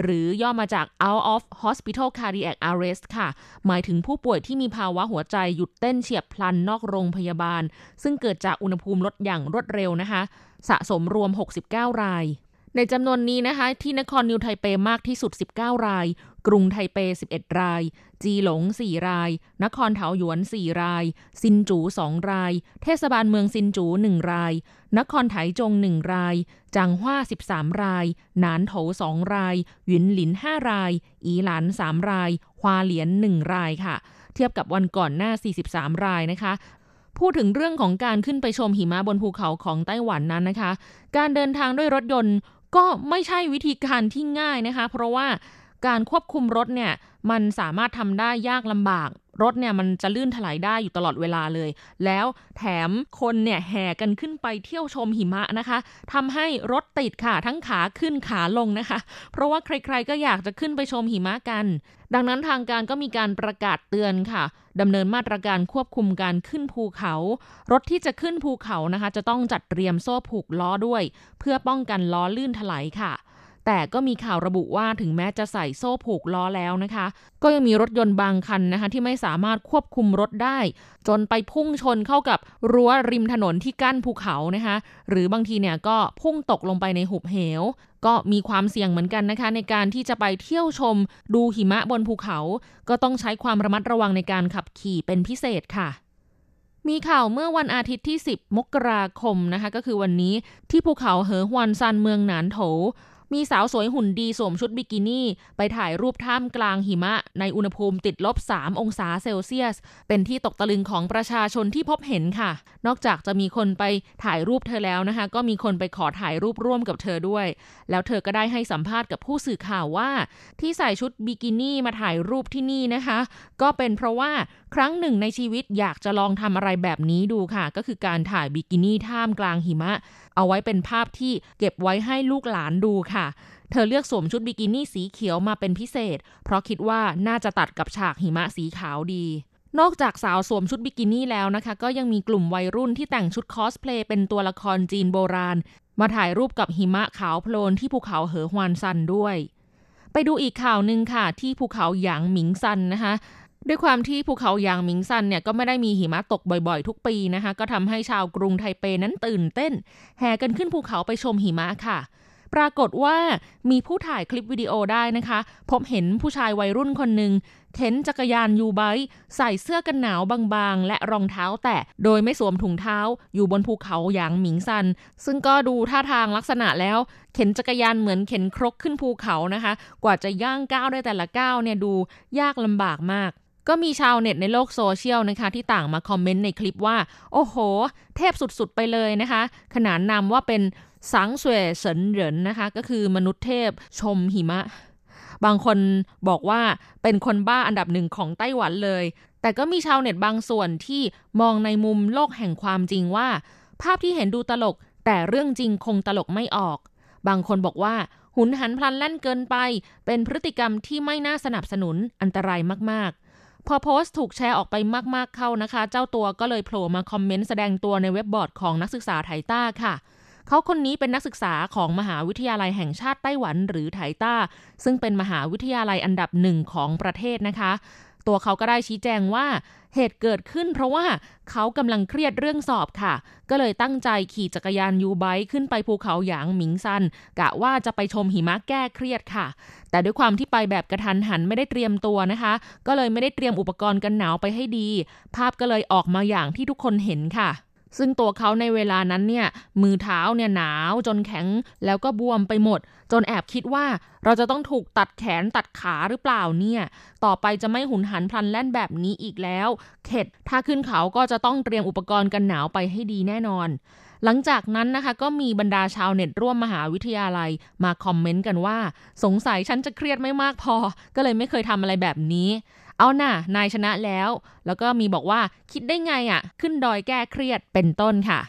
[0.01, 3.27] หรือย่อมาจาก Out of Hospital Cardiac Arrest ค่ะ
[3.67, 7.63] หมายถึงผู้ป่วยที่มีภาวะหัวใจหยุดเต้นเฉียบพลันนอกโรงพยาบาล
[8.03, 10.21] ซึ่งเกิดจากอุณหภูมิลดอย่างรวดเร็วนะคะ
[10.69, 11.31] สะสมรวม
[11.65, 12.25] 69 ราย
[12.75, 16.05] ในจำนวนนี้นะคะ ที่นครนิวไทเปมากที่สุด 19 ราย
[16.47, 16.97] กรุงไทเป
[17.29, 17.81] 11 ราย
[18.23, 19.29] จีหลง 4 ราย
[19.63, 21.03] นครเถาหยวน 4 ราย
[21.41, 22.51] ซินจู 2 ราย
[22.83, 24.53] เทศบาลเมืองซินจู 1 ราย
[24.97, 26.35] นครไถจง 1 ราย
[26.75, 27.15] จางฮวา
[27.49, 28.05] 13 ราย
[28.39, 28.73] หนานโถ
[29.05, 29.55] 2 ราย
[29.87, 30.91] หยินหลิน 5 ราย
[31.25, 33.95] อีหลาน 3 ราย ควาเหลียน 1 รายค่ะ
[34.35, 35.31] เทียบกับวันก่อนหน้า
[35.67, 36.53] 43 รายนะคะ
[37.17, 40.71] พูดถึงเรื่องของการขึ้นไปชมหิมะบนภูเขาของไต้หวันนั้นนะคะ
[41.17, 42.35] การเดินทางด้วยรถยนต์
[42.75, 45.27] ก็ไม่ใช่วิธีการที่ง่ายนะคะ เพราะว่า
[45.87, 46.91] การควบคุมรถเนี่ย
[47.29, 49.09] มันสามารถทำได้ยากลำบาก
[49.41, 51.69] รถเนี่ยมันจะลื่นถลายได้อยู่ตลอดเวลาเลย
[52.05, 52.25] แล้ว
[52.57, 52.89] แถม
[53.19, 55.77] คนเนี่ยแห่กันขึ้นไปเที่ยวชมหิมะนะคะ
[56.13, 58.99] ทำให้รถติดค่ะทั้งขาขึ้นขาลงนะคะ
[59.31, 61.65] เพราะว่าใครๆก็อยากจะขึ้นไปชมหิมะกัน
[62.13, 64.43] ดังนั้นทางการก็มีการประกาศเตือนค่ะ
[64.81, 67.13] ดำเนินมาตรการควบคุมการขึ้นภูเขา
[67.71, 71.03] รถที่จะขึ้นภูเขานะคะ จะต้องจัดเตรียมโซ่ผูกล้อด้วย
[71.39, 73.13] เพื่อป้องกันล้อลื่นถลายค่ะ
[73.71, 77.05] แต่ก็มีข่าวระบุว่าถึงแม้จะใส่โซ่ผูกล้อแล้วนะคะ
[77.43, 80.57] ก็ยังมีรถยนต์บางคันนะคะที่ไม่สามารถควบคุมรถได้
[81.07, 82.39] จนไปพุ่งชนเข้ากับ
[82.71, 84.75] รั้วริมถนนที่กั้นภูเขานะคะ
[85.09, 87.61] หรือบางทีเนี่ยก็พุ่งตกลงไปในหุบเหว
[88.05, 90.95] ก็มีความเสี่ยงเหมือนกันนะคะ ในการที่จะไปเที่ยวชม
[91.33, 92.39] ดูหิมะบนภูเขา
[92.89, 95.89] ก็ต้องใช้ความระมัดระวังในการขับขี่เป็นพิเศษค่ะ
[96.87, 100.33] มีข่าวเมื่อวันอาทิตย์ที่ 10 มกราคมนะคะ ก็คือวันนี้
[100.71, 102.59] ที่ภูเขาเหอฮวนซันเมืองหนานโถ
[103.33, 105.25] มีสาวสวยหุ่นดีสวมชุดบิกินี่
[105.57, 109.75] ไปถ่ายรูปท่ามกลางหิมะ ในอุณหภูมิติดลบ 3 องศาเซลเซียส
[110.07, 112.51] เป็นที่ตกตะลึงของประชาชนที่พบเห็นค่ะ
[112.85, 113.83] นอกจากจะมีคนไป
[114.23, 117.47] ถ่ายรูปเธอแล้วนะคะ ก็มีคนไปขอถ่ายรูปร่วมกับเธอด้วย
[117.89, 120.09] แล้วเธอก็ได้ให้สัมภาษณ์กับผู้สื่อข่าวว่า
[120.59, 123.19] ที่ใส่ชุดบิกินี่มาถ่ายรูปที่นี่นะคะ
[123.61, 124.31] ก็เป็นเพราะว่า
[124.75, 129.93] ครั้งหนึ่งในชีวิตอยากจะลองทำอะไรแบบนี้ดูค่ะ ก็คือการถ่ายบิกินี่ท่ามกลางหิมะ
[130.35, 133.25] เอาไว้เป็นภาพที่เก็บไว้ให้ลูกหลานดูค่ะ
[133.71, 139.25] เธอเลือกสวมชุดบิกินี่สีเขียวมาเป็นพิเศษ เพราะคิดว่าน่าจะตัดกับฉากหิมะสีขาวดี
[139.79, 145.57] นอกจากสาวสวมชุดบิกินี่แล้วนะคะ ก็ยังมีกลุ่มวัยรุ่นที่แต่งชุดคอสเพลย์เป็นตัวละครจีนโบราณ
[145.99, 149.35] มาถ่ายรูปกับหิมะขาวโพลนที่ภูเขาเหอฮวานซันด้วย
[150.13, 153.13] ไปดูอีกข่าวหนึ่งค่ะ ที่ภูเขาหยางหมิงซันนะคะ
[153.67, 159.73] ด้วยความที่ภูเขายางมิงซันเนี่ยก็ไม่ได้มีหิมะตกบ่อยๆ ทุกปีนะคะ ก็ทำให้ชาวกรุงไทเปนั้นตื่นเต้น
[160.19, 161.99] แห่กันขึ้นภูเขาไปชมหิมะค่ะ
[162.55, 163.17] ปรากฏว่า
[163.69, 165.39] มีผู้ถ่ายคลิปวิดีโอได้นะคะ
[165.71, 167.31] พบเห็นผู้ชายวัยรุ่นคนหนึ่ง
[167.75, 168.81] เข็นจักรยาน YouBike
[169.35, 170.21] ใส่เสื้อกันหนาว
[170.53, 172.99] บางๆ และรองเท้าแตะ โดยไม่สวมถุงเท้า
[173.35, 174.85] อยู่บนภูเขาหยางหมิงซัน
[175.25, 176.97] ซึ่งก็ดูท่าทางลักษณะแล้ว
[177.33, 181.93] เข็นจักรยานเหมือนเข็นครกขึ้นภูเขานะคะ กว่าจะย่างก้าวได้แต่ละก้าวเนี่ยดู
[182.39, 183.31] ยากลำบากมาก
[183.69, 186.97] ก็มีชาวเน็ตในโลกโซเชียลนะคะ ที่ต่างมาคอมเมนต์ในคลิปว่า
[187.33, 187.55] โอ้โห
[188.17, 189.41] เทพสุดๆ ไปเลยนะคะ
[189.75, 190.61] ขนานนามว่าเป็น
[191.13, 194.61] สังเสวยเสนเหรินนะคะ ก็คือมนุษย์เทพชมหิมะ
[195.45, 195.77] บางคน
[196.29, 196.61] บอกว่า
[197.03, 199.03] เป็นคนบ้าอันดับหนึ่งของไต้หวันเลย
[199.41, 201.01] แต่ก็มีชาวเน็ตบางส่วนที่
[201.41, 203.27] มองในมุมโลกแห่งความจริงว่า
[203.81, 206.79] ภาพที่เห็นดูตลก แต่เรื่องจริงคงตลกไม่ออก
[207.27, 207.95] บางคนบอกว่า
[208.35, 209.55] หุนหันพลันแล่นเกินไป
[210.05, 212.59] เป็นพฤติกรรมที่ไม่น่าสนับสนุนอันตราย
[212.91, 213.28] มากๆ
[213.71, 214.75] พอโพสต์ถูกแชร์ออกไป
[215.15, 219.93] มาก ๆเข้านะคะ เจ้าตัวก็เลยโผล่มาคอมเมนต์แสดงตัวในเว็บบอร์ดของนักศึกษาไทต้าค่ะ
[220.47, 224.33] เขาคนนี้เป็นนักศึกษาของมหาวิทยาลัยแห่งชาติไต้หวันหรือไทต้า
[224.83, 227.71] ซึ่งเป็นมหาวิทยาลัยอันดับหนึ่งของประเทศนะคะ
[228.27, 229.47] ตัวเขาก็ได้ชี้แจงว่า
[229.95, 231.05] เหตุเกิดขึ้นเพราะว่า
[231.51, 233.13] เขากำลังเครียดเรื่องสอบค่ะ
[233.49, 237.03] ก็เลยตั้งใจขี่จักรยาน YouBike ขึ้นไปภูเขาหยางหมิงซัน
[237.39, 239.47] กะว่าจะไปชมหิมะแก้เครียดค่ะ
[239.89, 242.53] แต่ด้วยความที่ไปแบบกระทันหันไม่ได้เตรียมตัวนะคะ
[242.87, 244.89] ก็เลยไม่ได้เตรียมอุปกรณ์กันหนาวไปให้ดี
[245.35, 247.49] ภาพก็เลยออกมาอย่างที่ทุกคนเห็นค่ะ
[247.97, 249.47] ซึ่งตัวเขาในเวลานั้นเนี่ย
[249.81, 251.47] มือเท้าเนี่ยหนาวจนแข็ง
[251.85, 252.79] แล้วก็บวมไปหมด
[253.11, 253.85] จนแอบคิดว่า
[254.23, 256.81] เราจะต้องถูกตัดแขนตัดขาหรือเปล่าเนี่ย
[257.25, 259.69] ต่อไปจะไม่หุนหันพลันแล่นแบบนี้อีกแล้ว
[260.05, 263.69] เข็ดถ้าขึ้นเขาก็จะต้องเตรียมอุปกรณ์กันหนาวไปให้ดีแน่นอน
[264.25, 267.51] หลังจากนั้นนะคะก็มีบรรดาชาวเน็ตร่วมมหาวิทยาลัย
[267.83, 268.77] มาคอมเมนต์กันว่า
[269.23, 270.75] สงสัยฉันจะเครียดไม่มากพอ
[271.15, 272.49] ก็เลยไม่เคยทำอะไรแบบนี้
[272.99, 274.29] เอาหน่ะนายชนะแล้ว
[274.65, 278.41] แล้วก็มีบอกว่าคิดได้ไงอะ่ะ ขึ้นดอยแก้เครียดเป็นต้นค่ะ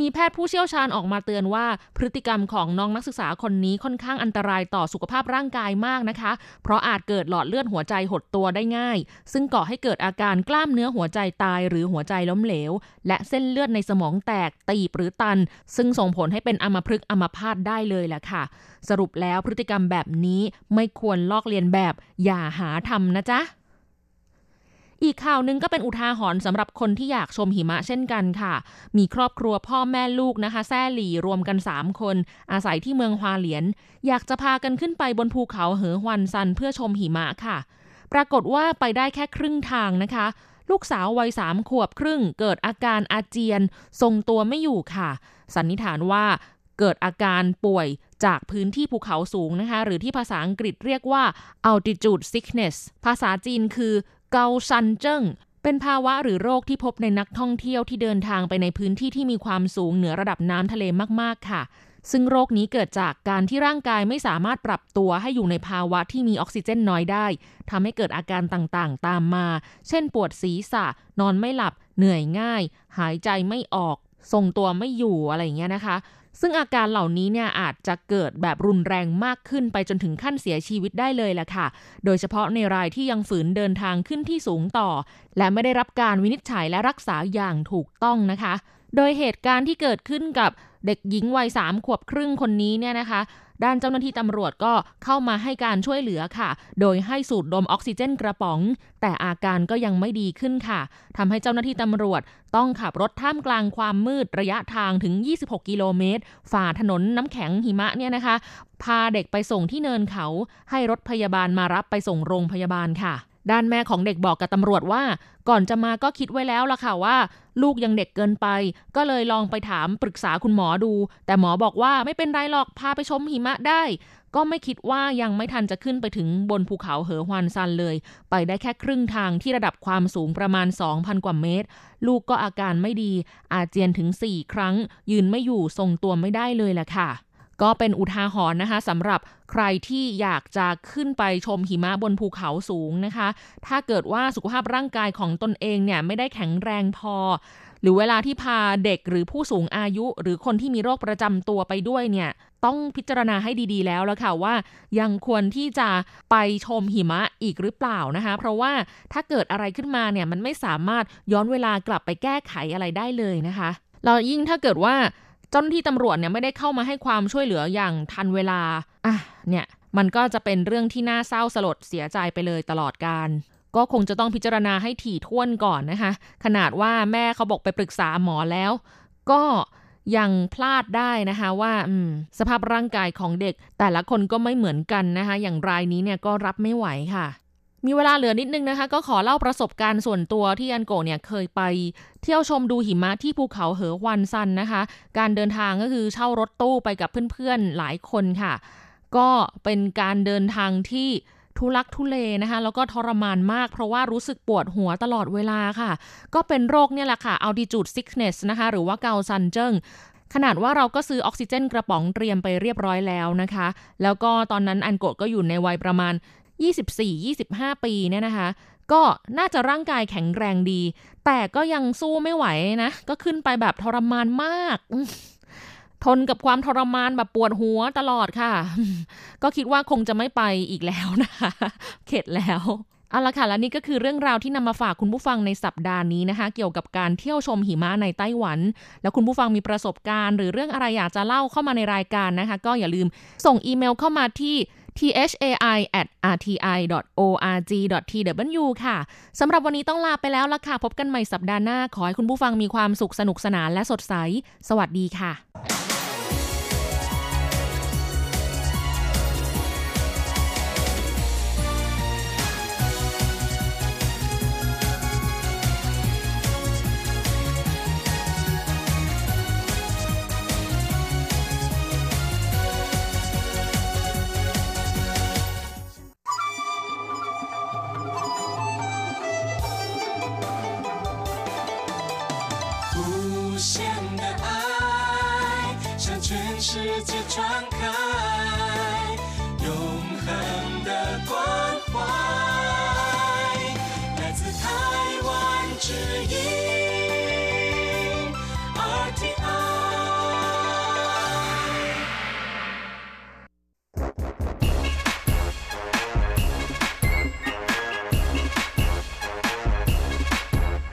[0.00, 6.32] มีแพทย์ผู้เชี่ยวชาญออกมาเตือนว่า พฤติกรรมของน้องนักศึกษาคนนี้ค่อนข้างอันตรายต่อสุขภาพร่างกายมากนะคะ
[6.62, 8.98] เพราะอาจเกิดหลอดเลือดหัวใจหดตัวได้ง่าย
[9.32, 12.72] ซึ่งก่อให้เกิดอาการกล้ามเนื้อหัวใจตายหรือหัวใจล้มเหลว
[13.06, 15.38] และเส้นเลือดในสมองแตกตีบหรือตัน
[15.76, 18.42] ซึ่งส่งผลให้เป็นอัมพฤกษ์อัมพาตได้เลยแหละค่ะ
[18.88, 20.42] สรุปแล้วพฤติกรรมแบบนี้
[20.74, 23.40] ไม่ควรลอกเลียนแบบ อย่าหาทำนะจ๊ะ
[25.04, 28.54] อีกข่าวนึงก็เป็นอุทาหรณ์สำหรับคนที่อยากชมหิมะเช่นกันค่ะ
[28.96, 32.16] มีครอบครัวพ่อแม่ลูกนะคะ แซ่หลี่รวมกัน 3 คน
[32.52, 33.64] อาศัยที่เมืองฮวาเหลียน
[34.06, 37.56] อยากจะพากันขึ้นไปบนภูเขาเหอฮวันซันเพื่อชมหิมะค่ะ
[38.12, 40.26] ปรากฏว่าไปได้แค่ครึ่งทางนะคะ
[40.70, 43.60] ลูกสาววัยสามขวบครึ่ง เกิดอาการอาเจียน
[44.00, 45.10] ทรงตัวไม่อยู่ค่ะ
[45.54, 46.24] สันนิษฐานว่า
[46.78, 47.86] เกิดอาการป่วย
[48.24, 51.22] จากพื้นที่ภูเขาสูงนะคะ หรือที่ภาษาอังกฤษเรียกว่า
[51.70, 53.94] altitude sickness ภาษาจีนคือ
[54.32, 55.22] เกาซันเจิ้ง
[55.62, 60.84] เป็นภาวะหรือโรคที่พบในนักท่องเที่ยวที่เดินทางไปในพื้นที่ที่มีความสูงเหนือระดับน้ำทะเล
[61.20, 61.62] มาก ๆ ค่ะ
[62.10, 67.26] ซึ่งโรคนี้เกิดจากการที่ร่างกายไม่สามารถปรับตัวให้อยู่ในภาวะที่มีออกซิเจนน้อยได้
[67.70, 69.46] ทำให้เกิดอาการต่างๆ ตามมา
[69.88, 70.84] เช่นปวดศีรษะ
[71.20, 72.62] นอนไม่หลับ เหนื่อยง่าย
[72.98, 73.96] หายใจไม่ออก
[74.32, 75.96] ทรงตัวไม่อยู่อะไรอย่างเงี้ยนะคะ
[76.40, 81.66] ซึ่งอาการเหล่านี้เนี่ยอาจจะเกิดแบบรุนแรงมากขึ้นไปจนถึงขั้นเสียชีวิตได้เลยแหละค่ะ
[82.04, 84.88] โดยเฉพาะในรายที่ยังฝืนเดินทางขึ้นที่สูงต่อ
[85.38, 88.54] และไม่ได้รับการวินิจฉัยและรักษาอย่างถูกต้องนะคะ
[88.96, 90.50] โดยเหตุการณ์ที่เกิดขึ้นกับ
[90.86, 93.20] เด็กหญิงวัยสามขวบครึ่งคนนี้เนี่ยนะคะ
[93.64, 94.72] ด้านเจ้าหน้าที่ตำรวจก็
[95.04, 98.60] เข้ามาให้การช่วยเหลือค่ะ โดยให้สูดดมออกซิเจนกระป๋อง
[99.00, 100.80] แต่อาการก็ยังไม่ดีขึ้นค่ะ
[101.16, 102.20] ทำให้เจ้าหน้าที่ตำรวจ
[102.56, 108.34] ต้องขับรถท่ามกลางความมืดระยะทางถึง 26 กิโลเมตร ฝ่าถนนน้ำแข็งหิมะเนี่ยนะคะ
[108.82, 110.26] พาเด็กไปส่งที่เนินเขา
[110.70, 113.14] ให้รถพยาบาลมารับไปส่งโรงพยาบาลค่ะ
[113.50, 115.02] ด้านแม่ของเด็กบอกกับตำรวจว่า
[115.48, 117.16] ก่อนจะมาก็คิดไว้แล้วล่ะค่ะว่า
[117.62, 118.46] ลูกยังเด็กเกินไป
[118.96, 120.92] ก็เลยลองไปถามปรึกษาคุณหมอดู
[121.26, 123.82] แต่หมอบอกว่าไม่เป็นไรหรอกพาไปชมหิมะได้
[124.36, 127.96] ก็ไม่คิดว่ายังไม่ทันจะขึ้นไปถึงบนภูเขาเหอฮวานซันเลย
[128.30, 131.66] ไปได้แค่ครึ่งทางที่ระดับความสูงประมาณ 2,000 กว่าเมตร
[132.06, 133.12] ลูกก็อาการไม่ดี
[133.52, 134.74] อาเจียนถึง 4 ครั้ง
[135.10, 137.10] ยืนไม่อยู่ทรงตัวไม่ได้เลยแหละค่ะ
[137.62, 139.20] ก็เป็นอุทาหรณ์นะคะสำหรับ
[139.50, 143.28] ใครที่อยากจะขึ้นไปชมหิมะบนภูเขาสูงนะคะ
[143.66, 147.16] ถ้าเกิดว่าสุขภาพร่างกายของตนเองเนี่ยไม่ได้แข็งแรงพอ
[147.82, 152.30] หรือเวลาที่พาเด็กหรือผู้สูงอายุ หรือคนที่มีโรคประจำตัวไปด้วยเนี่ย
[152.64, 154.54] ต้องพิจารณาให้ดีๆแล้วแล้วค่ะว่า
[155.00, 155.88] ยังควรที่จะ
[156.30, 158.72] ไปชมหิมะอีกหรือเปล่านะคะ เพราะว่า
[159.12, 163.70] ถ้าเกิดอะไรขึ้นมาเนี่ยมันไม่สามารถย้อนเวลากลับไปแก้ไขอะไรได้เลยนะคะ
[164.04, 164.94] แล้วยิ่งถ้าเกิดว่า
[165.50, 168.60] เจ้าหน้าที่ตำรวจเนี่ยไม่ได้เข้ามาให้ความช่วยเหลืออย่างทันเวลา
[169.06, 169.14] อะ
[169.50, 173.28] เนี่ยมันก็จะเป็นเรื่องที่น่าเศร้าสลดเสียใจไปเลยตลอดการ
[173.76, 176.12] ก็คงจะต้องพิจารณาให้ถี่ถ้วนก่อนนะคะ
[176.44, 178.72] ขนาดว่าแม่เขาบอกไปปรึกษาหมอแล้ว
[179.30, 179.42] ก็
[180.16, 181.72] ยังพลาดได้นะคะว่า
[182.38, 187.26] สภาพร่างกายของเด็กแต่ละคนก็ไม่เหมือนกันนะคะ อย่างรายนี้เนี่ยก็รับไม่ไหวค่ะ
[187.86, 191.62] มีเวลาเหลือนิดนึงนะคะ ก็ขอเล่าประสบการณ์ส่วนตัวที่อันโกเนี่ยเคยไป
[192.22, 194.82] เที่ยวชมดูหิมะที่ภูเขาเหอวันซันนะคะ
[195.18, 198.54] การเดินทางก็คือเช่ารถตู้ไปกับเพื่อนๆหลายคนค่ะ
[199.16, 199.28] ก็
[199.64, 201.10] เป็นการเดินทางที่
[201.58, 205.90] ทุลักทุเลนะคะ แล้วก็ทรมานมาก เพราะว่ารู้สึกปวดหัวตลอดเวลาค่ะ
[206.34, 209.74] ก็เป็นโรคเนี่ยแหละค่ะ altitude sickness นะคะ หรือว่า高山症
[210.34, 213.66] ขนาดว่าเราก็ซื้อออกซิเจนกระป๋องเตรียมไปเรียบร้อยแล้วนะคะ
[214.02, 216.14] แล้วก็ตอนนั้นอันโกก็อยู่ในวัยประมาณ
[217.04, 218.48] 24-25 ปีเนี่ยนะคะ
[218.92, 219.02] ก็
[219.38, 220.80] น่าจะร่างกายแข็งแรงดี
[221.24, 222.46] แต่ก็ยังสู้ไม่ไหว
[222.82, 224.78] นะ ก็ขึ้นไปแบบทรมานมาก
[226.04, 228.52] ทนกับความทรมานแบบปวดหัวตลอดค่ะ
[229.42, 231.50] ก็คิดว่าคงจะไม่ไปอีกแล้วนะคะ
[232.06, 232.62] เข็ดแล้ว
[233.10, 238.58] เอาละค่ะ และนี่ก็คือเรื่องราวที่นำมาฝากคุณผู้ฟังในสัปดาห์นี้นะคะ เกี่ยวกับการเที่ยวชมหิมะในไต้หวัน
[239.02, 243.06] แล้วคุณผู้ฟังมีประสบการณ์ หรือเรื่องอะไรอยากจะเล่าเข้ามาในรายการนะคะ ก็อย่าลืม
[243.46, 244.56] ส่งอีเมลเข้ามาที่
[244.98, 246.54] thai at rti
[247.18, 247.72] org
[248.10, 248.96] tw ค่ะ
[249.40, 254.14] สำหรับวันนี้ต้องลาไปแล้วล่ะค่ะ พบกันใหม่สัปดาห์หน้า ขอให้คุณผู้ฟังมีความสุขสนุกสนานและสดใส
[254.68, 255.79] สวัสดีค่ะ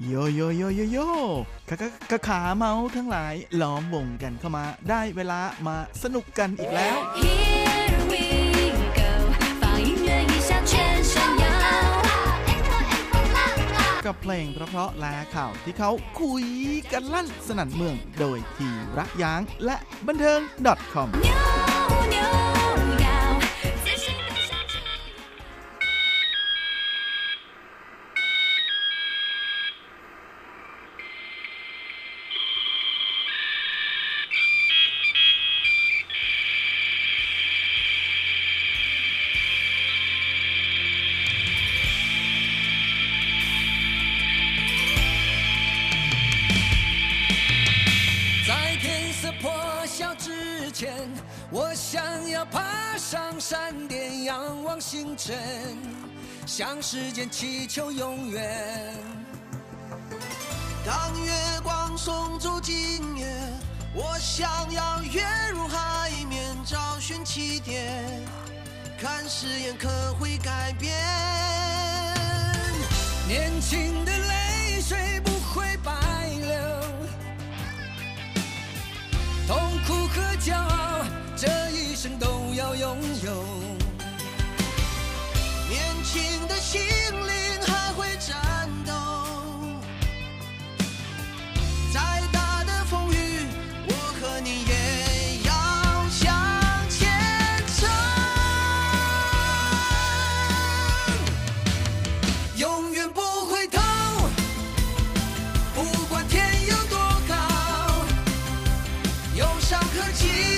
[0.09, 0.63] โยโยโย
[0.93, 0.99] โย
[1.69, 8.25] กะกะกะขาเมาทั้งหลายล้อมวงกันเข้ามาได้เวลามาสนุกกันอีกแล้ว Here we
[8.99, 9.11] go
[9.61, 10.73] 放音乐一下全
[11.11, 11.45] 身摇
[14.07, 16.45] กับเพลงเพราะๆและข่าวที่เขาคุย
[16.93, 20.41] กันลั่นสนั่นเมืองโดยทีรักยางและบันเทิง
[20.93, 21.29] .com 扭
[22.15, 22.36] 扭
[54.98, 55.38] 星辰，
[56.48, 58.96] 向时间祈求永远。
[60.84, 61.32] 当月
[61.62, 62.76] 光送走今
[63.16, 63.28] 夜，
[63.94, 67.94] 我想要跃入海面，找寻起点，
[69.00, 70.92] 看誓言可会改变。
[73.28, 75.94] 年轻的泪水不会白
[76.40, 76.58] 流。
[79.48, 81.06] 痛苦和骄傲，
[81.36, 83.77] 这一生都要拥有。
[86.18, 88.36] 年轻的心灵还会战
[88.86, 88.92] 斗，
[91.94, 92.00] 再
[92.32, 93.46] 大的风雨，
[93.88, 95.54] 我和你也要
[96.10, 96.34] 向
[96.90, 97.08] 前
[97.78, 97.88] 冲，
[102.56, 103.80] 永远不回头，
[105.76, 107.36] 不管天有多高。
[109.36, 110.57] 忧伤和寂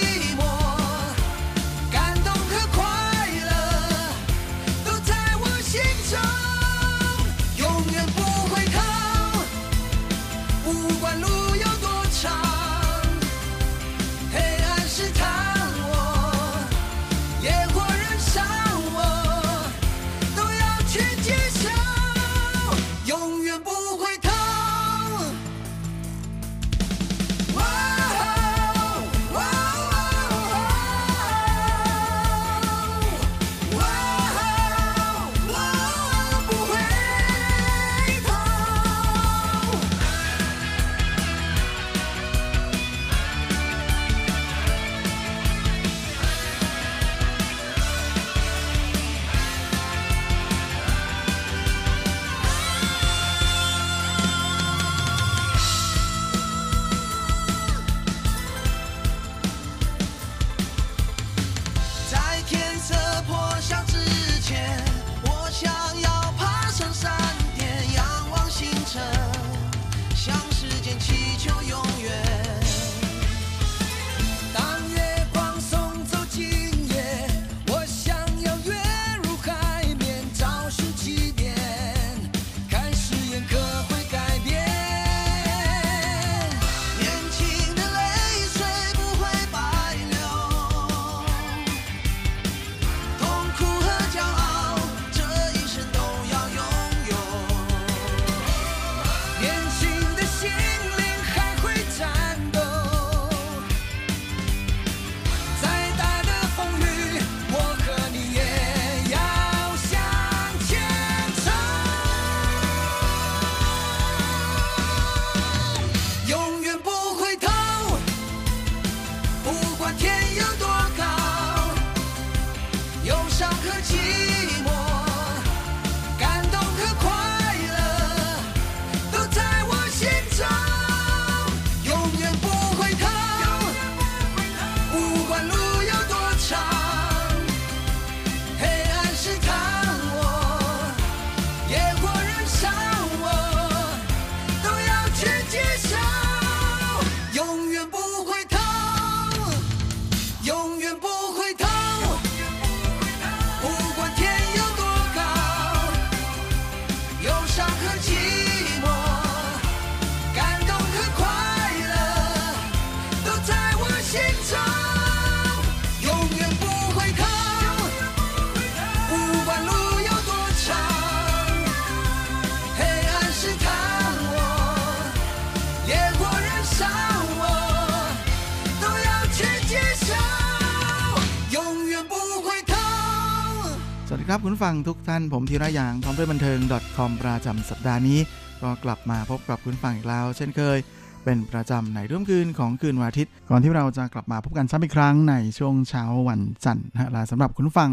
[185.19, 186.59] น ผมธีระยางพร้อมด้วยบันเทิง
[186.97, 188.19] .com ประจำสัปดาห์นี้
[188.61, 190.77] ก็กลับมาพบกับคุณฟังอีกแล้ว เช่นเคย
[191.23, 197.89] เป็นประจำในร่วมคืนของคืนวันอาทิตย์ ก่อนที่เราจะกลับมาพบกันซ้ำอีกครั้งในช่วงเช้าวันจันทร์นะและสำหรับคุณฟัง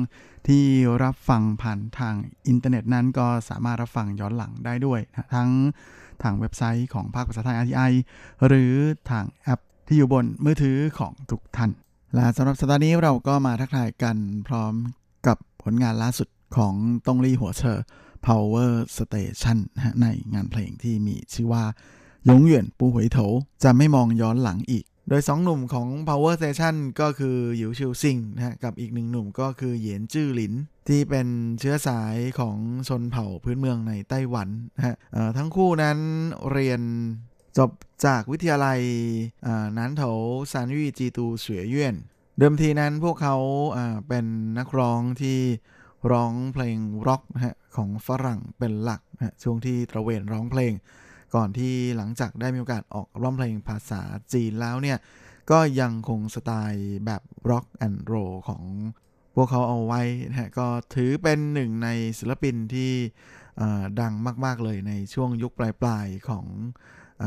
[0.48, 0.64] ที่
[1.02, 2.14] รับฟังผ่านทาง
[2.46, 5.50] อินเทอร์เน็ตนั้นก็สามารถรับฟังย้อนหลังได้ด้วยนะทั้ง
[6.22, 7.92] ทางเว็บไซต์ของภาคภาษาไทย RTI
[8.46, 8.72] หรือ
[9.10, 11.70] ทางแอปที่อยู่บนมือถือของทุกท่าน
[12.14, 14.16] และสำหรับสัปดาห์นี้เราก็มาทักทายกัน
[14.46, 14.74] พร้อม
[15.26, 16.74] กับผลงานล่าสุด ของ
[17.06, 17.78] ตงลี่หัวเชอ
[18.26, 21.64] Power Station นะในงานเพลงที่มีชื่อว่า
[22.28, 23.18] ยงเหวียนปูหวยโถ
[23.64, 30.54] จะไม่มองย้อนหลังอีก โดยสองหนุ่มของ Power Station ก็คือหยิวชิวซิงนะกับอีกหนึ่งหนุ่มก็คือเหยียนจื้อหลิน
[30.88, 31.28] ที่เป็น
[31.60, 32.56] เชื้อสายของ
[32.88, 34.96] ชนเผ่าพื้นเมืองในไต้หวันนะฮะ
[35.36, 35.98] ทั้งคู่นั้น
[36.52, 36.80] เรียน
[37.58, 37.70] จบ
[38.06, 38.80] จากวิทยาลัย
[39.76, 40.02] นานโถ
[40.52, 41.96] ซานยี่จีตูเสวยเย่น
[42.38, 43.36] เดิมทีนั้นพวกเขา
[44.08, 44.26] เป็น
[44.58, 45.38] นักร้องที่
[46.12, 50.72] ร้องเพลงร็อกนะฮะของฝรั่งเป็นหลักนะฮะช่วงที่ตระเวนร้องเพลง
[51.34, 54.98] ก่อนที่หลังจากได้มีโอกาสออกร้องเพลงภาษาจีนแล้วเนี่ย
[55.50, 58.14] ก็ยังคงสไตล์แบบร็อกแอนด์โร
[58.48, 58.62] ของ
[59.34, 61.88] พวกเขาเอาไว้นะฮะก็ถือเป็นหนึ่งใน
[62.18, 62.92] ศิลปินที่
[64.00, 64.12] ดัง
[64.44, 66.46] มาก ๆ เลยในช่วงยุคปลาย ๆ ของ
[67.22, 67.24] อ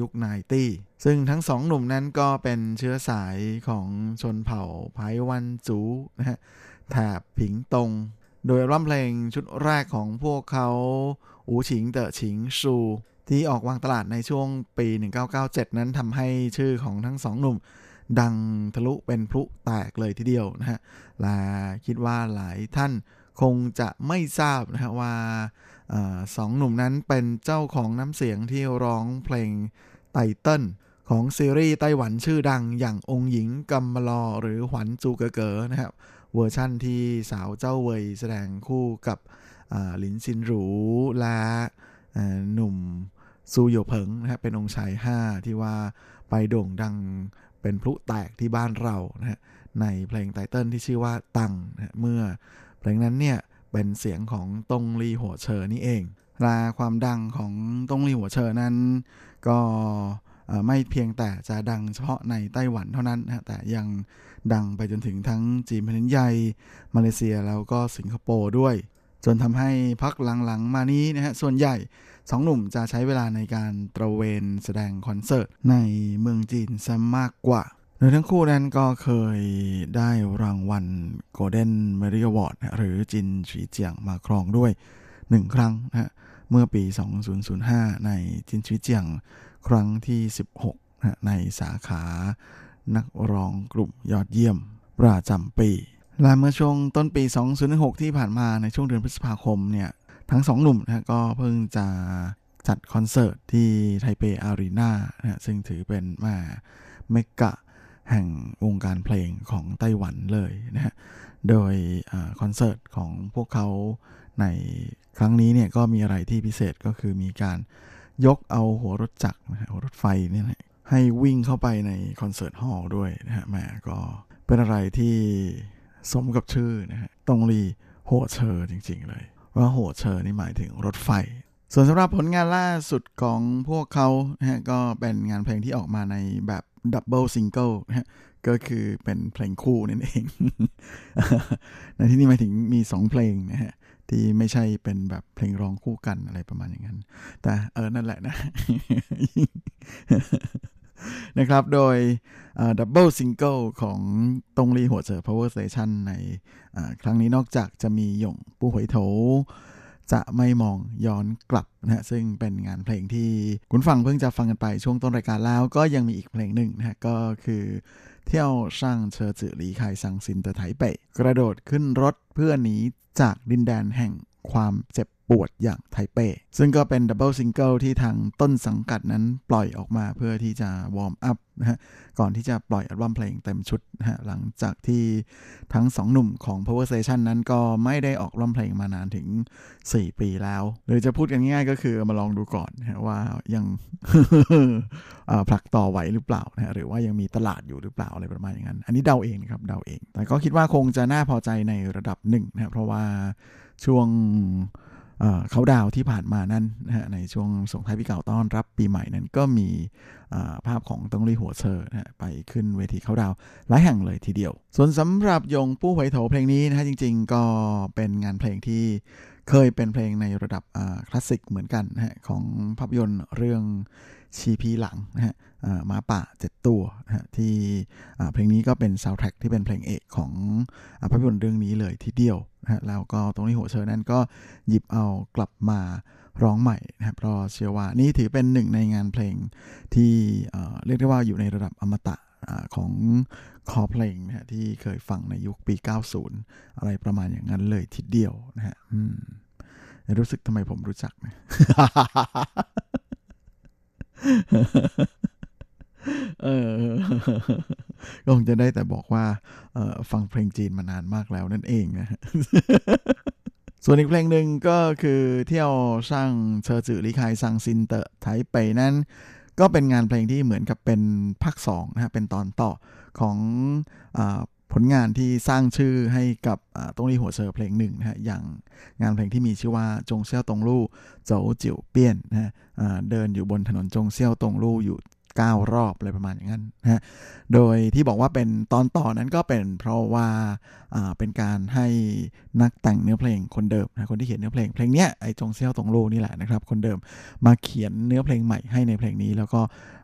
[0.00, 0.70] ยุคไนตี้
[1.04, 3.36] ซึ่งทั้งสองหนุ่มนั้นก็เป็นเชื้อสาย
[3.68, 3.86] ของ
[4.22, 4.62] ชนเผ่า
[4.94, 4.98] ไพ
[5.28, 5.80] วันจู
[6.18, 6.38] นะฮะ
[6.90, 7.90] แถบผิงตง
[8.46, 10.68] โดยร่ำเพลงชุดแรกของพวกเขา
[11.48, 12.76] อูฉิงเต๋อฉิงชู
[13.28, 14.88] ที่ออกวางตลาดในช่วงปี
[15.32, 17.56] 1997 นั้นทำให้ชื่อของทั้งสองหนุ่ม
[18.20, 18.34] ดัง
[18.74, 20.80] ทะลุเป็นพลุแตกเลยทีเดียวนะฮะ
[21.20, 21.36] และ
[21.86, 22.92] คิดว่าหลายท่าน
[23.40, 25.14] คงจะไม่ทราบนะฮะว่า
[25.92, 29.50] ออสองหนุ่มนั้นเป็นเจ้าของน้ำเสียงที่ร้องเพลง
[30.12, 30.62] title
[31.10, 35.92] ของซีรีส์ไต้หวันชื่อดังอย่างองค์หญิงกำมะลอหรือ還珠格格นะครับ
[36.34, 39.18] เวอร์ชั่นที่สาวเจ้าเวยแสดงคู่กับ
[39.98, 40.64] หลินซินหรู
[41.20, 41.38] และ
[42.54, 42.76] หนุ่ม
[43.52, 45.74] ซูโยเผิงนะฮะเป็นองค์ชาย 5 ที่ว่า
[46.30, 46.96] ไปโด่งดัง
[47.62, 49.40] เป็นพลุแตกที่บ้านเรานะฮะ
[49.80, 52.22] ในเพลง title ที่ชื่อว่า當 นะเมื่อ
[52.80, 53.38] เพลงนั้นเนี่ย
[53.72, 56.02] เป็นเสียงของตงลีหัวเชอนี่เอง
[56.44, 57.52] ละความดังของ
[57.90, 58.74] ตงลีหัวเชอนั้น
[59.48, 59.58] ก็
[60.66, 63.86] ไม่เพียงแต่จะดังเฉพาะในไต้หวันเท่านั้นนะฮะแต่ยัง
[64.52, 66.28] ดังไปจนถึงทั้งจีนแผ่นดินใหญ่
[66.94, 68.74] มาเลเซียแล้วก็สิงคโปร์ด้วย
[69.24, 69.70] จนทำให้
[70.02, 70.14] พัก
[70.44, 71.74] หลังๆ มานี้นะฮะส่วนใหญ่
[72.30, 75.76] สองหนุ่มจะใช้เวลาในการตระเวนแสดงคอนเสิร์ตใน
[76.20, 77.64] เมืองจีนซะมากกว่า
[77.98, 79.08] โดยทั้งคู่นั้นก็เค
[79.38, 79.40] ย
[79.96, 80.10] ได้
[80.42, 80.84] รางวัล
[81.36, 84.70] Golden Merit Award นะหรือจินฉีเจียงมาครองด้วย
[85.30, 86.10] หนึ่งครั้งนะฮะ
[86.50, 86.82] เมื่อปี
[87.44, 88.10] 2005 ใน
[88.48, 89.04] จินฉีเจียง
[89.68, 90.20] ครั้งที่
[90.62, 92.02] 16นะในสาขา
[92.96, 94.56] นักร้องกลุ่มยอดเยี่ยม
[95.00, 95.70] ประจำปี
[96.22, 97.24] และเมื่อช่วงต้นปี
[97.62, 99.90] 2016ที่ผ่านมาในช่วงเดือนพฤษภาคมเนี่ย
[100.30, 101.86] ทั้งสองหนุ่มนะฮะก็เพิ่งจะ
[102.68, 103.68] จัดคอนเสิร์ตที่
[104.00, 107.52] ไทเปอารีนานะซึ่งถือเป็นเมกกะ
[108.10, 108.26] แห่ง
[108.64, 110.94] วงการเพลงของไต้หวันเลยนะฮะ
[111.48, 111.74] โดย
[112.12, 113.66] อคอนเสิร์ตของพวกเขา
[114.40, 114.46] ใน
[115.18, 117.58] ครั้งนี้เนี่ยก็มีอะไรที่พิเศษก็คือมีการ
[118.26, 123.56] ยกเอาหัวรถจักรนะหัวรถไฟเนี่ยนะ ให้วิ่งเข้าไปใน concert hall ด้วยนะฮะแหม
[123.88, 123.98] ก็
[124.46, 125.16] เป็นอะไรที่
[126.12, 127.62] สมกับชื่อนะฮะตงลี
[128.06, 129.24] โหเชอร์จริง ๆ เลย
[129.56, 131.10] ว่า火車นี่หมายถึงรถไฟ
[131.72, 134.08] ส่วนสำหรับผลงานล่าสุดของพวกเขา
[134.38, 136.16] นะฮะก็เป็นงานเพลงที่ออกมาใน
[136.48, 136.62] แบบ
[136.94, 138.06] double single นะฮะ
[138.46, 140.24] ก็คือเป็นเพลงคู่นั่นเอง
[141.96, 143.72] ในที่นี้หมายถึงมี 2 เพลงนะฮะ
[144.08, 146.98] ที่ไม่ใช่เป็นแบบเพลงร้องคู่กันอะไรประมาณอย่างนั้น
[147.42, 148.34] แต่เออนั่นแหละนะ
[151.38, 151.96] นะครับ โดย
[152.78, 154.00] double single ของ
[154.56, 156.12] ตงลี่หัวเชอ Power Station ใน
[156.76, 158.96] อ่าครั้งนี้นอกจากจะมี永不回頭
[160.12, 163.30] จะไม่มองย้อนกลับนะฮะซึ่งเป็นงานเพลงที่
[163.70, 167.64] คุณฟังเพิ่งจะฟังกันไปช่วงต้นรายการแล้ว ก็ยังมีอีกเพลงหนึ่งนะฮะก็คือ
[168.26, 172.76] 跳上車子離開傷心的台北กระโดดขึ้นรถเพื่อหนี
[173.20, 174.12] จากดินแดนแห่ง
[174.50, 176.26] ความเจ็บ ปวดอย่างไทเป้
[176.58, 181.78] ซึ่งก็เป็น double single ที่ทางต้นสังกัดนั้นปล่อยออกมาเพื่อที่จะ warm up นะฮะ
[182.18, 185.04] ก่อนที่จะปล่อยอัลบั้มเพลงเต็มชุดนะฮะ หลังจากที่
[185.74, 189.26] ทั้งสองหนุ่มของ Power Station นั้นก็ไม่ได้ออกอัลบั้มเพลงมานานถึง
[189.74, 193.18] 4 ปีแล้ว หรือจะพูดกันง่ายๆก็คือมาลองดูก่อนนะว่า
[193.54, 193.64] ยัง
[195.48, 203.02] ผลักต่อไหวหรือเปล่านะฮะหรือว่ายังมีตลาดอยู่หรือเปล่าอะไรประมาณอย่างนั้น อันนี้เดาเองนะครับเดาเอง แต่ก็คิดว่าคงจะน่าพอใจในระดับหนึ่งนะครับเพราะว่า
[203.84, 204.06] ช่วง
[205.20, 209.68] เอ่อเขาดาวที่ผ่านมานั้นนะฮะในช่วงส่งท้ายปีเก่าต้อนรับปีใหม่นั้นก็มี
[210.66, 213.32] ภาพของตงลี่หัวเชอนะฮะไปขึ้นเวทีเขาดาว
[213.68, 217.42] หลายแห่งเลยทีเดียว ส่วนสำหรับ永不回頭เพลงนี้นะฮะจริง ๆ ก็
[217.94, 218.84] เป็นงานเพลงที่
[219.48, 220.62] เคยเป็นเพลงในระดับ
[221.08, 222.42] คลาสสิกเหมือนกันนะฮะของ
[222.78, 223.62] ภาพยนตร์เรื่อง
[224.38, 225.34] 七匹狼นะฮะ
[225.86, 227.54] หมาป่าเจ็ดตัวนะที่
[228.32, 230.32] เพลงนี้ก็เป็นซาวด์แทร็กที่เป็นเพลงเอกของ
[231.02, 234.18] อภาพยนตร์เรื่องนี้เลยทีเดียวนะฮะแล้วก็ตงลี่หัวเชอนั้นก็
[234.68, 235.04] หยิบเอา
[235.36, 235.80] กลับมา
[236.42, 239.34] ร้องใหม่นะครับเพราะเชื่อว่านี่ถือเป็นหนึ่งในงานเพลง
[239.94, 240.12] ที่
[240.86, 242.16] เรียกได้ว่าอยู่ในระดับอมตะ
[242.74, 242.92] ของ
[243.70, 245.74] คอเพลงนะฮะที่เคยฟังในยุคปี
[246.26, 248.76] 90 อะไรประมาณอย่างนั้นเลยทีเดียวนะฮะ
[250.18, 251.34] รู้สึกทำไมผมรู้จักนะ
[256.44, 256.74] เออ
[258.24, 259.24] ก็คงจะได้แต่บอกว่า
[259.74, 262.08] เออฟังเพลงจีนมานานมากแล้วนั่นเองนะ
[263.84, 266.30] ส่วนอีกเพลงหนึ่งก็คือ跳上
[266.64, 268.94] 車子離開傷心的台北นั้น
[269.60, 271.00] ก็เป็นงานเพลงที่เหมือนกับเป็น
[271.42, 272.70] ภาคสองนะฮะเป็นตอนต่อ
[273.20, 273.36] ของ
[274.18, 274.20] อ
[274.72, 278.42] ผลงานที่สร้างชื่อให้กับอ่าตงลี่หัวเชอเพลงหนึ่งนะฮะอย่าง
[279.02, 282.50] งานเพลงที่มีชื่อว่า忠孝東路走九遍นะฮะ
[283.10, 284.96] เดินอยู่บนถนนจงเซี่ยวตงลู่อยู่
[285.36, 287.00] 9 รอบอะไรประมาณอย่างนั้นนะ
[287.54, 290.26] โดยที่บอกว่าเป็นตอนต่อนั้นก็เป็นเพราะว่า
[290.94, 291.86] อ่าเป็นการให้
[292.62, 296.98] นักแต่งเนื้อเพลงคนเดิมนะคนที่เขียนเนื้อเพลงเพลงเนี้ยไอ้จงเซี่ยวตงโลนี่แหละนะครับคนเดิม
[297.46, 299.60] มาเขียนเนื้อเพลงใหม่ให้ในเพลงนี้ แล้วก็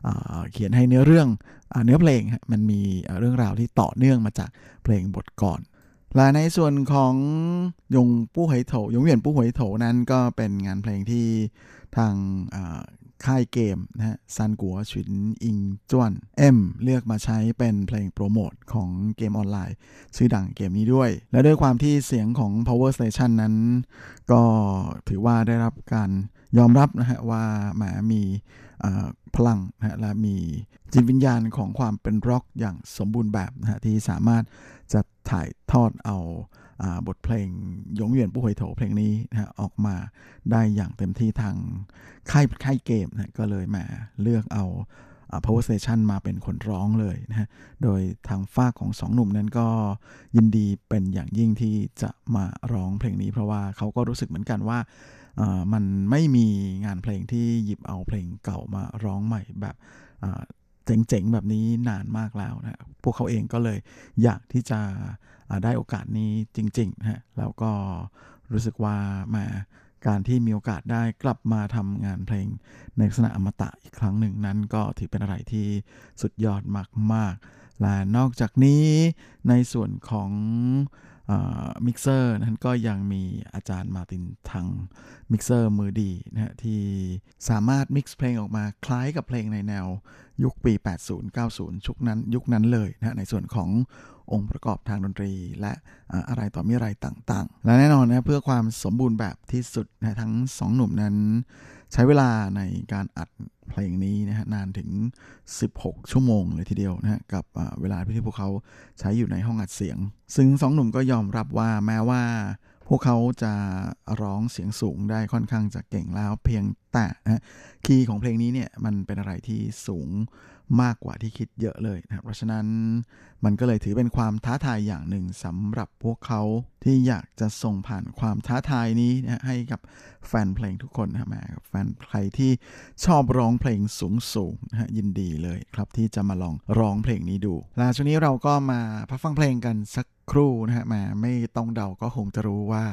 [0.07, 1.27] อ่าเขียนให้เนื้อเรื่อง
[1.73, 2.21] อาเนื้อเพลง
[2.51, 2.81] มันมี
[3.19, 4.49] เรื่องราวที่ต่อเนื่องมาจาก
[4.83, 5.61] เพลงบทก่อน
[6.15, 7.13] และในส่วนของ
[7.95, 11.25] ยงปู้หวยโถยงเหวียนปู้หวยโถนั้นก็เป็นงานเพลงที่
[11.97, 12.13] ทาง
[12.55, 12.79] อ่า
[13.25, 15.11] ค่ายเกมนะฮะซันกัวฉิน
[15.43, 15.57] อิง
[15.91, 19.75] จวนเอ็มเลือกมาใช้เป็นเพลงโปรโมทของเกมออนไลน์
[20.15, 23.55] ชื่อดังเกมนี้ด้วย และด้วยความที่เสียงของ Power Station นั้น
[24.31, 24.41] ก็
[25.07, 26.09] ถือว่าได้รับการ
[26.57, 27.43] ยอมรับนะฮะว่า
[27.75, 28.21] แหมมี
[29.35, 30.35] พลังนะฮะและมี
[30.93, 34.43] จิตวิญญาณของความเป็นร็อกอย่างสมบูรณ์แบบนะฮะที่สามารถ
[34.93, 36.17] จะถ่ายทอดเอา
[37.07, 37.49] บทเพลง
[37.99, 39.95] ยงเหวียนผู้หวยโถเพลงนี้นะออกมา
[40.51, 41.55] ได้อย่างเต็มที่ทาง
[42.31, 43.83] ค่ายค่ายเกมนะก็เลยมา
[44.21, 44.65] เลือกเอา
[45.31, 47.47] อ่า Power Station มาเป็นคนร้องเลยนะ
[47.83, 49.67] โดยทางฝ้าของสองหนุ่มนั้นก็
[50.35, 54.79] ยินดีเป็นอย่างยิ่งที่จะมาร้องเพลงนี้ เพราะว่าเขาก็รู้สึกเหมือนกันว่า
[55.73, 56.47] มันไม่มี
[56.85, 59.75] งานเพลงที่หยิบเอาเพลงเก่ามาร้องใหม่แบบ
[60.85, 63.77] เจ๋งๆ แบบนี้นานมากแล้วนะ พวกเขาเองก็เลย
[64.23, 64.79] อยากที่จะ
[65.63, 67.71] ได้โอกาสนี้จริงๆนะฮะแล้วก็
[68.51, 68.97] รู้สึกว่า
[69.35, 69.45] มา
[70.07, 72.47] การที่มีโอกาสได้กลับมาทำงานเพลง
[72.97, 75.67] ในลักษณะอมตะอีกครั้งหนึ่งนั้นก็ถือเป็นอะไรที่
[76.21, 76.61] สุดยอด
[77.13, 78.85] มากๆ และนอกจากนี้
[79.49, 80.31] ในส่วนของ
[81.85, 83.23] มิกเซอร์นั้นก็ยังมี
[83.53, 84.67] อาจารย์มาตินทัง
[85.31, 86.81] มิกเซอร์มือดีนะฮะที่
[87.49, 89.85] สามารถ mix เพลงออกมาคล้ายกับเพลงในแนว
[90.43, 90.73] ยุคปี
[91.29, 93.69] 80-90 ยุคนั้นยุคนั้นเลยนะฮะในส่วนของ
[94.31, 95.73] องค์ประกอบทางดนตรี และ
[96.29, 101.15] อะไรต่อมีอะไรต่างๆ และแน่นอนนะเพื่อความสมบูรณ์แบบที่สุดนะทั้งสองหนุ่มนั้น
[101.93, 102.61] ใช้เวลาใน
[102.93, 103.29] การอัด
[103.69, 104.89] เพลงนี้นะฮะนานถึง
[105.49, 107.45] 16 ชั่วโมงเลยทีเดียวนะฮะกับ
[107.81, 108.49] เวลาที่พวกเขา
[108.99, 109.97] ใช้อยู่ในห้องอัดเสียง
[110.35, 112.23] ซึ่งสองหนุ่มก็ยอมรับว่าแม้ว่า
[112.87, 113.53] พวกเขาจะ
[114.21, 116.63] ร้องเสียงสูงได้ค่อนข้างจะเก่งแล้ว เพียง
[116.93, 117.41] แต่ฮะ
[117.85, 120.09] คีย์ของเพลงนี้เนี่ยมันเป็นอะไรที่สูง
[120.81, 122.65] มากกว่าที่คิดเยอะเลยนะครับเพราะฉะนั้น
[123.45, 126.41] มันก็เลยถือเป็นความท้าทายอย่างหนึ่งสำหรับพวกเขา
[126.83, 129.79] ที่อยากจะส่งผ่านความท้าทายนี้นะให้กับ
[130.27, 131.27] แฟนเพลงทุกคนนะฮะ
[131.67, 132.51] แฟนใครที่
[133.05, 142.83] ชอบร้องเพลงสูงสูงนะฮะยินดีเลยครับที่จะมาลองร้องเพลงนี้ดูแล้วช่วงนี้เราก็มาพักฟังเพลงกันสักครู่นะฮะแมาไม่ต้องเดาก็คงจะรู้ว่า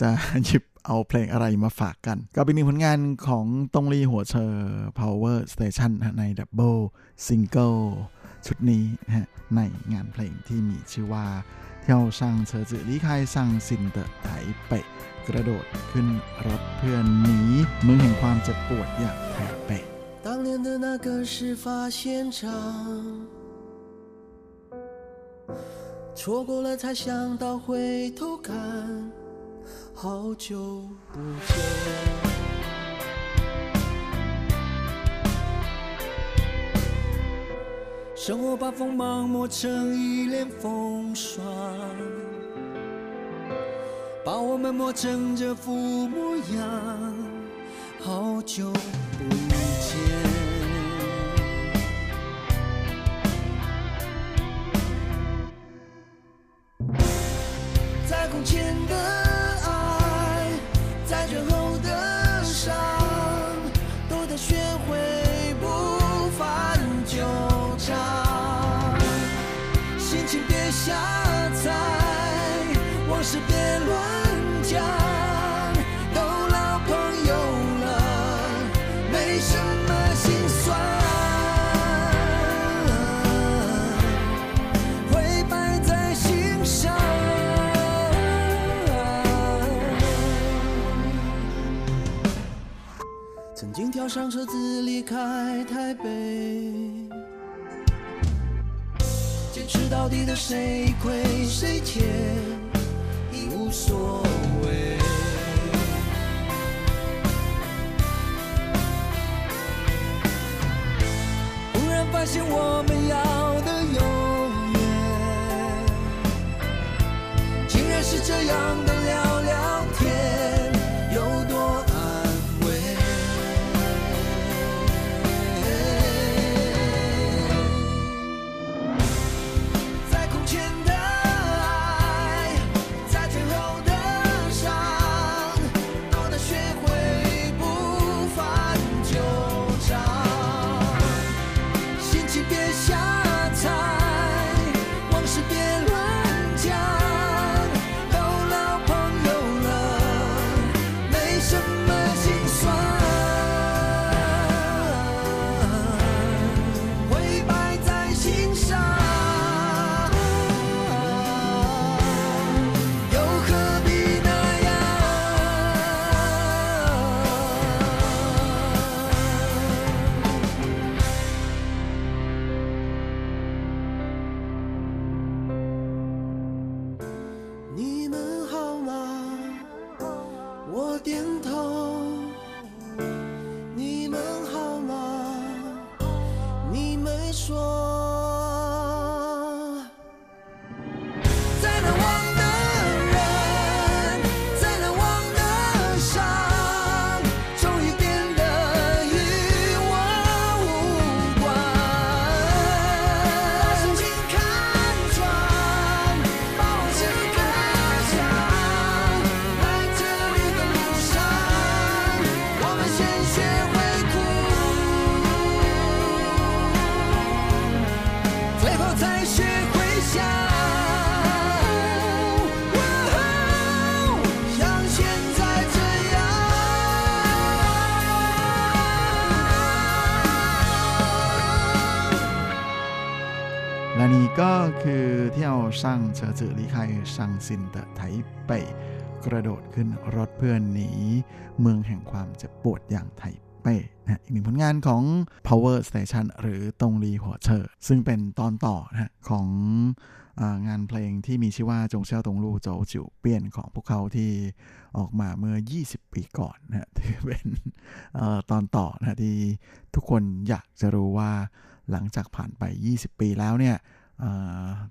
[0.00, 0.10] จะ
[0.44, 4.53] หยิบ เอาเพลงอะไรมาฝากกัน ก็เป็นหนึ่งผลงานของตงลีหัวเชอ
[4.99, 6.75] Power Station นะฮะในดับเบิล
[7.25, 7.75] ซิงเกิล
[8.45, 9.61] ชุดนี้นะฮะใน
[9.93, 11.27] งานเพลงที่มีชื่อว่า
[11.81, 14.29] เที่ยวช่างเชอจือลี่คายซังซินเตอร์ไถ
[14.67, 14.85] เปะ
[15.27, 16.07] กระโดดขึ้น
[16.47, 17.39] รถเพื่อนหนี
[17.83, 19.85] เมืองแห่งความเจ็บปวดอย่างไถเปะ
[20.25, 21.65] 当年的那个事发
[21.97, 21.99] 现
[22.37, 22.39] 场，
[26.19, 27.03] 错过了才想
[27.43, 28.51] 到回头看，
[29.98, 31.56] 好久不见。
[38.14, 41.42] 生活把锋芒磨成一脸风霜，
[44.22, 47.14] 把我们磨成这副模样。
[47.98, 49.34] 好久不
[49.80, 49.96] 见。
[58.06, 59.25] 在空前的
[100.06, 102.04] 到底的谁亏谁欠
[103.32, 104.22] 已无所
[104.62, 104.96] 谓。
[111.72, 114.00] 忽然发现我们要的永
[114.74, 114.80] 远，
[117.66, 118.95] 竟然是这样的
[236.38, 236.76] จือลีไค
[237.14, 238.00] ช่างซินเตอไท
[238.46, 238.50] เป
[239.24, 240.90] กระโดดขึ้นรถเพื่อนหนี
[241.60, 243.22] เมืองแห่งความเจ็บปวดอย่างไท
[243.62, 245.02] เป้นะอีกหนึ่งผลงานของ
[245.48, 249.46] Power Station หรือตงลีหัวเชอซึ่งเป็นตอนต่อนะฮะของ
[250.40, 254.30] อางานเพลงที่มีชื่อว่าจงเช่าตงลู่โจวจิ๋วเปี้ยนของพวกเขาที่
[254.98, 257.46] ออกมาเมื่อ 20 ปีก่อนนะฮะถือเป็น
[258.18, 259.36] ออตอนต่อนะที่
[259.94, 261.30] ทุกคนอยากจะรู้ว่า
[261.90, 262.62] หลังจากผ่านไป
[262.92, 263.76] 20 ปีแล้วเนี่ย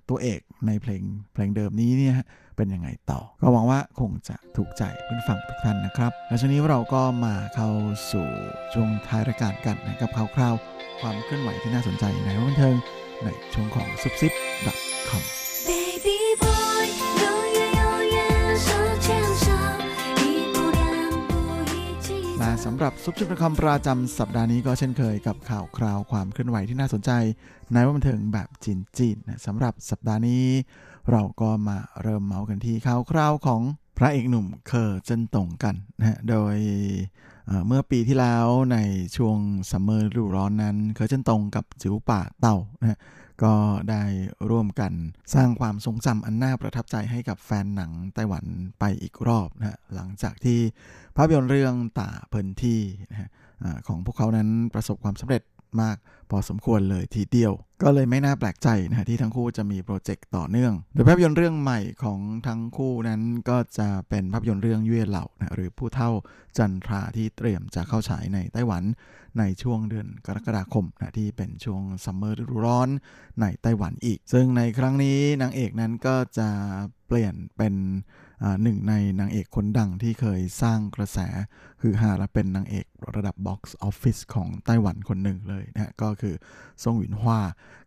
[0.08, 1.02] ตัวเอกในเพลง
[1.32, 2.14] เพลงเดิมนี้เนี่ย
[2.56, 7.70] เป็นยังไงต่อ ก็หวังว่าคงจะถูกใจเพื่อนฝั่งทุกท่านนะครับ และช่วงนี้เราก็มาเข้า
[8.12, 8.26] สู่
[8.72, 10.54] ช่วงท้ายรายการกันนะครับข่าวคราว
[11.00, 12.76] ความเคลื่อนไหวที่น่าสนใจในวันเทิง
[13.24, 14.32] ในช่วงของซุปซิป
[14.66, 14.76] ดับ
[15.08, 15.22] คอม
[15.68, 16.86] Baby boy,
[22.68, 27.10] สำหรับซุบซิบ .com ประจำสัปดาห์นี้ก็เช่นเคยกับข่าวคราวความเคลื่อนไหวที่น่าสนใจ
[27.72, 30.44] ในวงบันเทิงแบบจีนจีนนะสำหรับสัปดาห์นี้
[31.10, 33.62] เราก็มาเริ่มเมาส์กันที่ข่าวคราวของ
[33.96, 36.56] พระเอกหนุ่มเคอเจินตงกันนะฮะ โดย
[37.66, 38.78] เมื่อปีที่แล้วใน
[39.16, 39.38] ช่วง
[39.70, 42.98] ซัมเมอร์ฤดูร้อนนั้น เคอเจินตงกับจิ๋วป่าเต่านะฮะ
[43.42, 43.54] ก็
[43.90, 44.02] ได้
[44.50, 44.92] ร่วมกัน
[45.34, 48.44] สร้างความทรงจำอันน่าประทับใจให้กับแฟนหนังไต้หวัน
[48.78, 50.58] ไปอีกรอบนะฮะ หลังจากที่
[51.16, 52.80] ภาพยนตร์เรื่อง打噴嚏
[53.10, 53.28] นะฮะ
[53.86, 55.42] ของพวกเขานั้นประสบความสำเร็จ
[55.82, 55.96] มาก
[56.30, 57.52] พอสมควรเลยทีเดียว
[57.82, 66.10] ก็เลยไม่น่าแปลกใจนะฮะที่ทั้งคู่จะมีโปรเจกต์ต่อเนื่อง โดยภาพยนตร์เรื่องใหม่ของทั้งคู่นั้นก็จะเป็นภาพยนตร์เรื่อง月老นะหรือผู้เฒ่า
[66.58, 68.82] จันทราที่เตรียมจะเข้าฉายในไต้หวัน
[69.38, 72.88] ในช่วงเดือนกรกฎาคมนะที่เป็นช่วงซัมเมอร์ฤดูร้อน
[73.40, 76.48] ในไต้หวันอีก ซึ่งในครั้งนี้นางเอกนั้นก็จะ
[77.06, 77.74] เปลี่ยนเป็น
[78.62, 81.18] หนึ่งในนางเอกคนดังที่เคยสร้างกระแส
[81.80, 86.34] ฮือฮาและเป็นนางเอกระดับ box office ของไต้หวันคนหนึ่งเลยนะฮะก็คือ
[86.82, 87.40] ซ่งหวินฮวา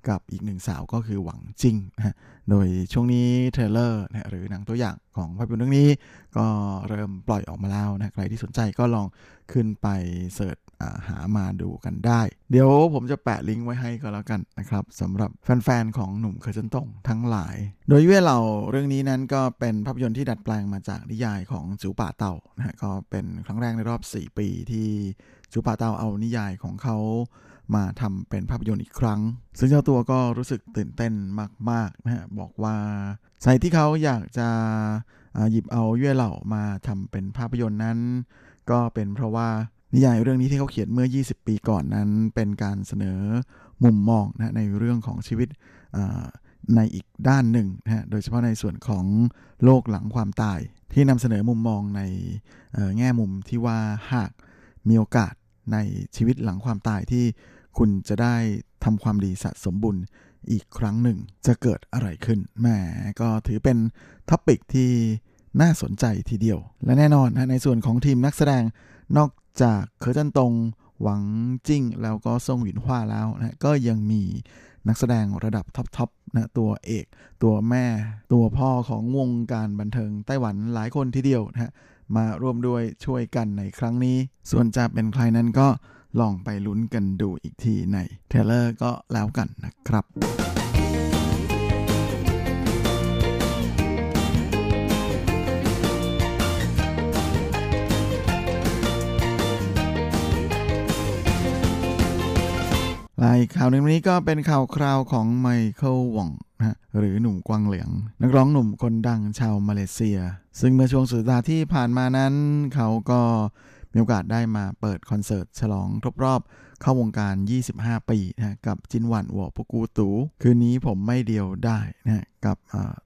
[0.10, 2.16] กับอีกหนึ่งสาวก็คือหวังจิงนะฮะ
[2.50, 5.90] โดยช่วงนี้ trailer นะหรือหนังตัวอย่างของภาพยนตร์เรื่องนี้
[6.38, 6.46] ก็
[6.88, 9.08] เริ่มปล่อยออกมาแล้วนะใครที่สนใจก็ลอง
[9.52, 9.88] ขึ้นไป
[10.36, 10.58] search
[11.08, 12.22] หามาดูกันได้
[12.52, 17.56] เดี๋ยวผมจะแปะลิงก์ไว้ให้ก็แล้วกันนะครับสำหรับแฟนๆ ของหนุ่มเคอเจินตงทั้งหลาย
[17.90, 18.38] โดยเว่เรา
[18.70, 24.88] เรื่องนี้นั้นก็เป็นภาพยนตร์ที่ดัดแปลงมาจากนิยายของจูป่าเต่านะฮะก็เป็นครั้งแรกในรอบ 4 ปีที่
[25.54, 26.98] จูปาเตาเอานิยายของเขา
[27.76, 29.22] มาทำเป็นภาพยนตร์อีกครั้ง
[29.60, 31.14] ซึ่งเจ้าตัวก็รู้สึกตื่นเต้น
[31.72, 32.76] มากๆนะฮะบอกว่า
[33.44, 34.50] ใส่ที่เขาอยากจะ
[35.52, 38.00] หยิบเอาเย่เหล่ามาทำเป็นภาพยนตร์นั้น
[38.72, 39.50] ก็เป็นเพราะว่า
[39.94, 43.20] นิยายเรื่องนี้ที่เขาเขียนเมื่อ 20 ปีก่อนนั้น เป็นการเสนอ
[43.84, 45.50] มุมมองนะในเรื่องของชีวิต
[46.76, 49.06] ในอีกด้านหนึ่งนะฮะ โดยเฉพาะในส่วนของ
[49.64, 50.60] โลกหลังความตาย
[50.94, 52.02] ที่นำเสนอมุมมองใน
[52.98, 53.78] แง่มุมที่ว่า
[54.14, 54.32] หาก
[54.88, 55.34] มีโอกาส
[55.74, 55.78] ใน
[56.16, 57.26] ชีวิตหลังความตายที่
[57.78, 58.36] คุณจะได้
[58.84, 59.98] ทำความดีสะสมบุญ
[60.52, 62.68] อีกครั้งหนึ่ง จะเกิดอะไรขึ้นแหม
[63.22, 63.78] ก็ถือเป็น
[64.30, 64.90] topic ที่
[65.62, 68.64] น่าสนใจทีเดียว และแน่นอนนะในส่วนของทีมนักแสดง
[69.18, 69.30] นอก
[69.62, 70.54] จากเคอเจินตง
[71.02, 71.22] หวัง
[71.68, 74.24] จิ้ง แล้วก็ซงหวินฮวาแล้วนะก็ยังมี
[74.88, 77.06] นักแสดงระดับ top ๆนะตัวเอก
[77.44, 77.86] ตัวแม่
[78.34, 81.72] ตัวพ่อของวงการบันเทิงไต้หวันหลายคนทีเดียวนะฮะ
[82.16, 84.18] มาร่วมด้วยช่วยกันในครั้งนี้
[84.52, 85.68] ส่วนจะเป็นใครนั้นก็
[86.20, 87.98] ลองไปลุ้นกันดูอีกทีใน
[88.30, 90.59] trailer ก็แล้วกันนะครับ
[103.24, 107.90] ลายข่าวหนึ่งนี้ก็เป็นข่าวคราวของไมเคิลวองนะหรือหนุ่มกวางเหลียง
[108.22, 110.20] นักร้องหนุ่มคนดังชาวมาเลเซีย
[110.60, 112.34] ซึ่งเมื่อช่วงสุดสัปดาห์ที่ผ่านมานั้น
[112.76, 113.22] เขาก็
[113.92, 116.42] มีโอกาสได้มาเปิดคอนเสิร์ตฉลองครบรอบ
[116.82, 117.36] เข้าวงการ
[117.72, 120.10] 25 ปีนะกับ今晚我不孤獨
[120.42, 122.58] คืนนี้ผมไม่เดียวดายนะกับ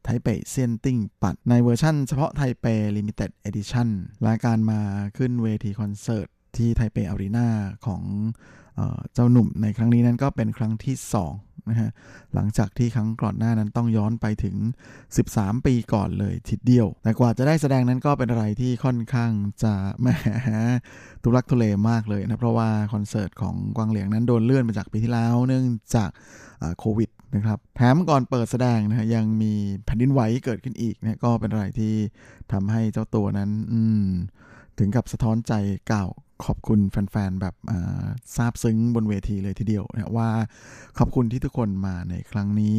[0.03, 2.66] 台北限定版 ในเวอร์ชั่นเฉพาะไทเป
[2.97, 3.89] limited edition
[4.28, 4.80] รายการมา
[5.18, 7.47] ขึ้นเวทีคอนเสิร์ตที่ไทเปอารีนา
[7.86, 8.03] ของ
[9.13, 11.91] เจ้าหนุ่มในครั้งนี้นั้นก็เป็นครั้งที่2นะฮะ
[12.34, 14.55] หลังจากที่ครั้งก่อนหน้านั้นต้องย้อนไปถึง
[15.07, 19.32] 13 ปีก่อนเลยทีเดียว แต่กว่าจะได้แสดงนั้นก็เป็นอะไรที่ค่อนข้าง
[19.63, 20.07] จะแหม
[21.24, 25.65] ทุลักทุเลมากเลยนะเพราะว่าคอนเสิร์ตของกวางเหลียงนั้นโดนเลื่อนมาจากปีที่แล้ว เนื่อง
[25.95, 26.09] จาก
[26.80, 29.53] โควิดนะครับแถมก่อนเปิดแสดงนะฮะยังมี
[29.86, 31.93] แผ่นดินไหวเกิดขึ้นอีกนะก็เป็นอะไรที่
[32.51, 33.49] ทำให้เจ้าตัวนั้น
[34.80, 35.53] ถึงกับสะท้อนใจ
[35.88, 36.07] เก่า
[36.45, 37.55] ขอบคุณแฟนๆ แบบ
[38.36, 40.29] ซาบซึ้งบนเวทีเลยทีเดียวนะว่า
[40.97, 42.75] ขอบคุณที่ทุกคนมาในครั้งนี้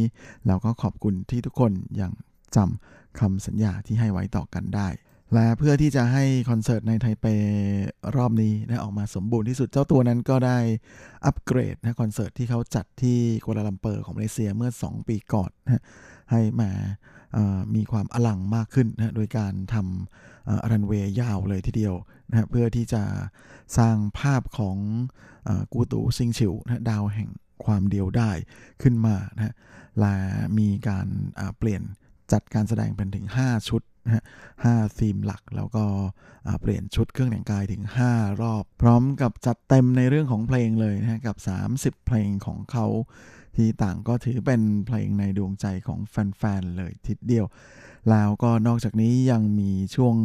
[0.47, 2.11] แล้วก็ขอบคุณที่ทุกคนยัง
[2.55, 4.89] จำคำสัญญาที่ให้ไว้ต่อกันได้
[5.33, 7.25] และเพื่อที่จะให้คอนเสิร์ตในไทเป
[8.15, 10.57] รอบนี้ได้ออกมาสมบูรณ์ที่สุดเจ้าตัวนั้นก็ได้
[11.25, 15.83] อัปเกรดนะคอนเสิร์ตที่เขาจัดที่กัวลาลัมเปอร์ของมาเลเซียเมื่อ 2 ปีก่อนนะ
[16.31, 16.71] ให้มา
[17.75, 21.95] มีความอลังมากขึ้นนะโดยการทำรันเวย์ยาวเลยทีเดียว
[22.29, 23.03] นะเพื่อที่จะ
[23.77, 24.77] สร้างภาพของ
[25.47, 27.29] อกูตูซิงฉิวนะดาวแห่ง
[27.65, 28.31] ความเดียวได้
[28.81, 29.55] ขึ้นมานะ
[29.99, 30.15] และ
[30.57, 31.07] มีการ
[31.57, 31.83] เปลี่ยน
[32.31, 34.23] จัดการแสดงเป็นถึง 5 ชุดนะฮะ
[34.63, 35.85] ห้าธีมหลักแล้วก็
[36.61, 41.37] เปลี่ยนชุดเครื่องแต่งกายถึง 5 รอบ พร้อมกับจัดเต็มในเรื่องของเพลงเลยนะกับ
[41.95, 42.85] 30 เพลงของเขา
[43.57, 47.45] ที่ต่างก็ถือเป็นเพลงในดวงใจของแฟนๆเลยทีเดียว
[48.09, 50.15] แล้วก็นอกจากนี้ยังมีช่วง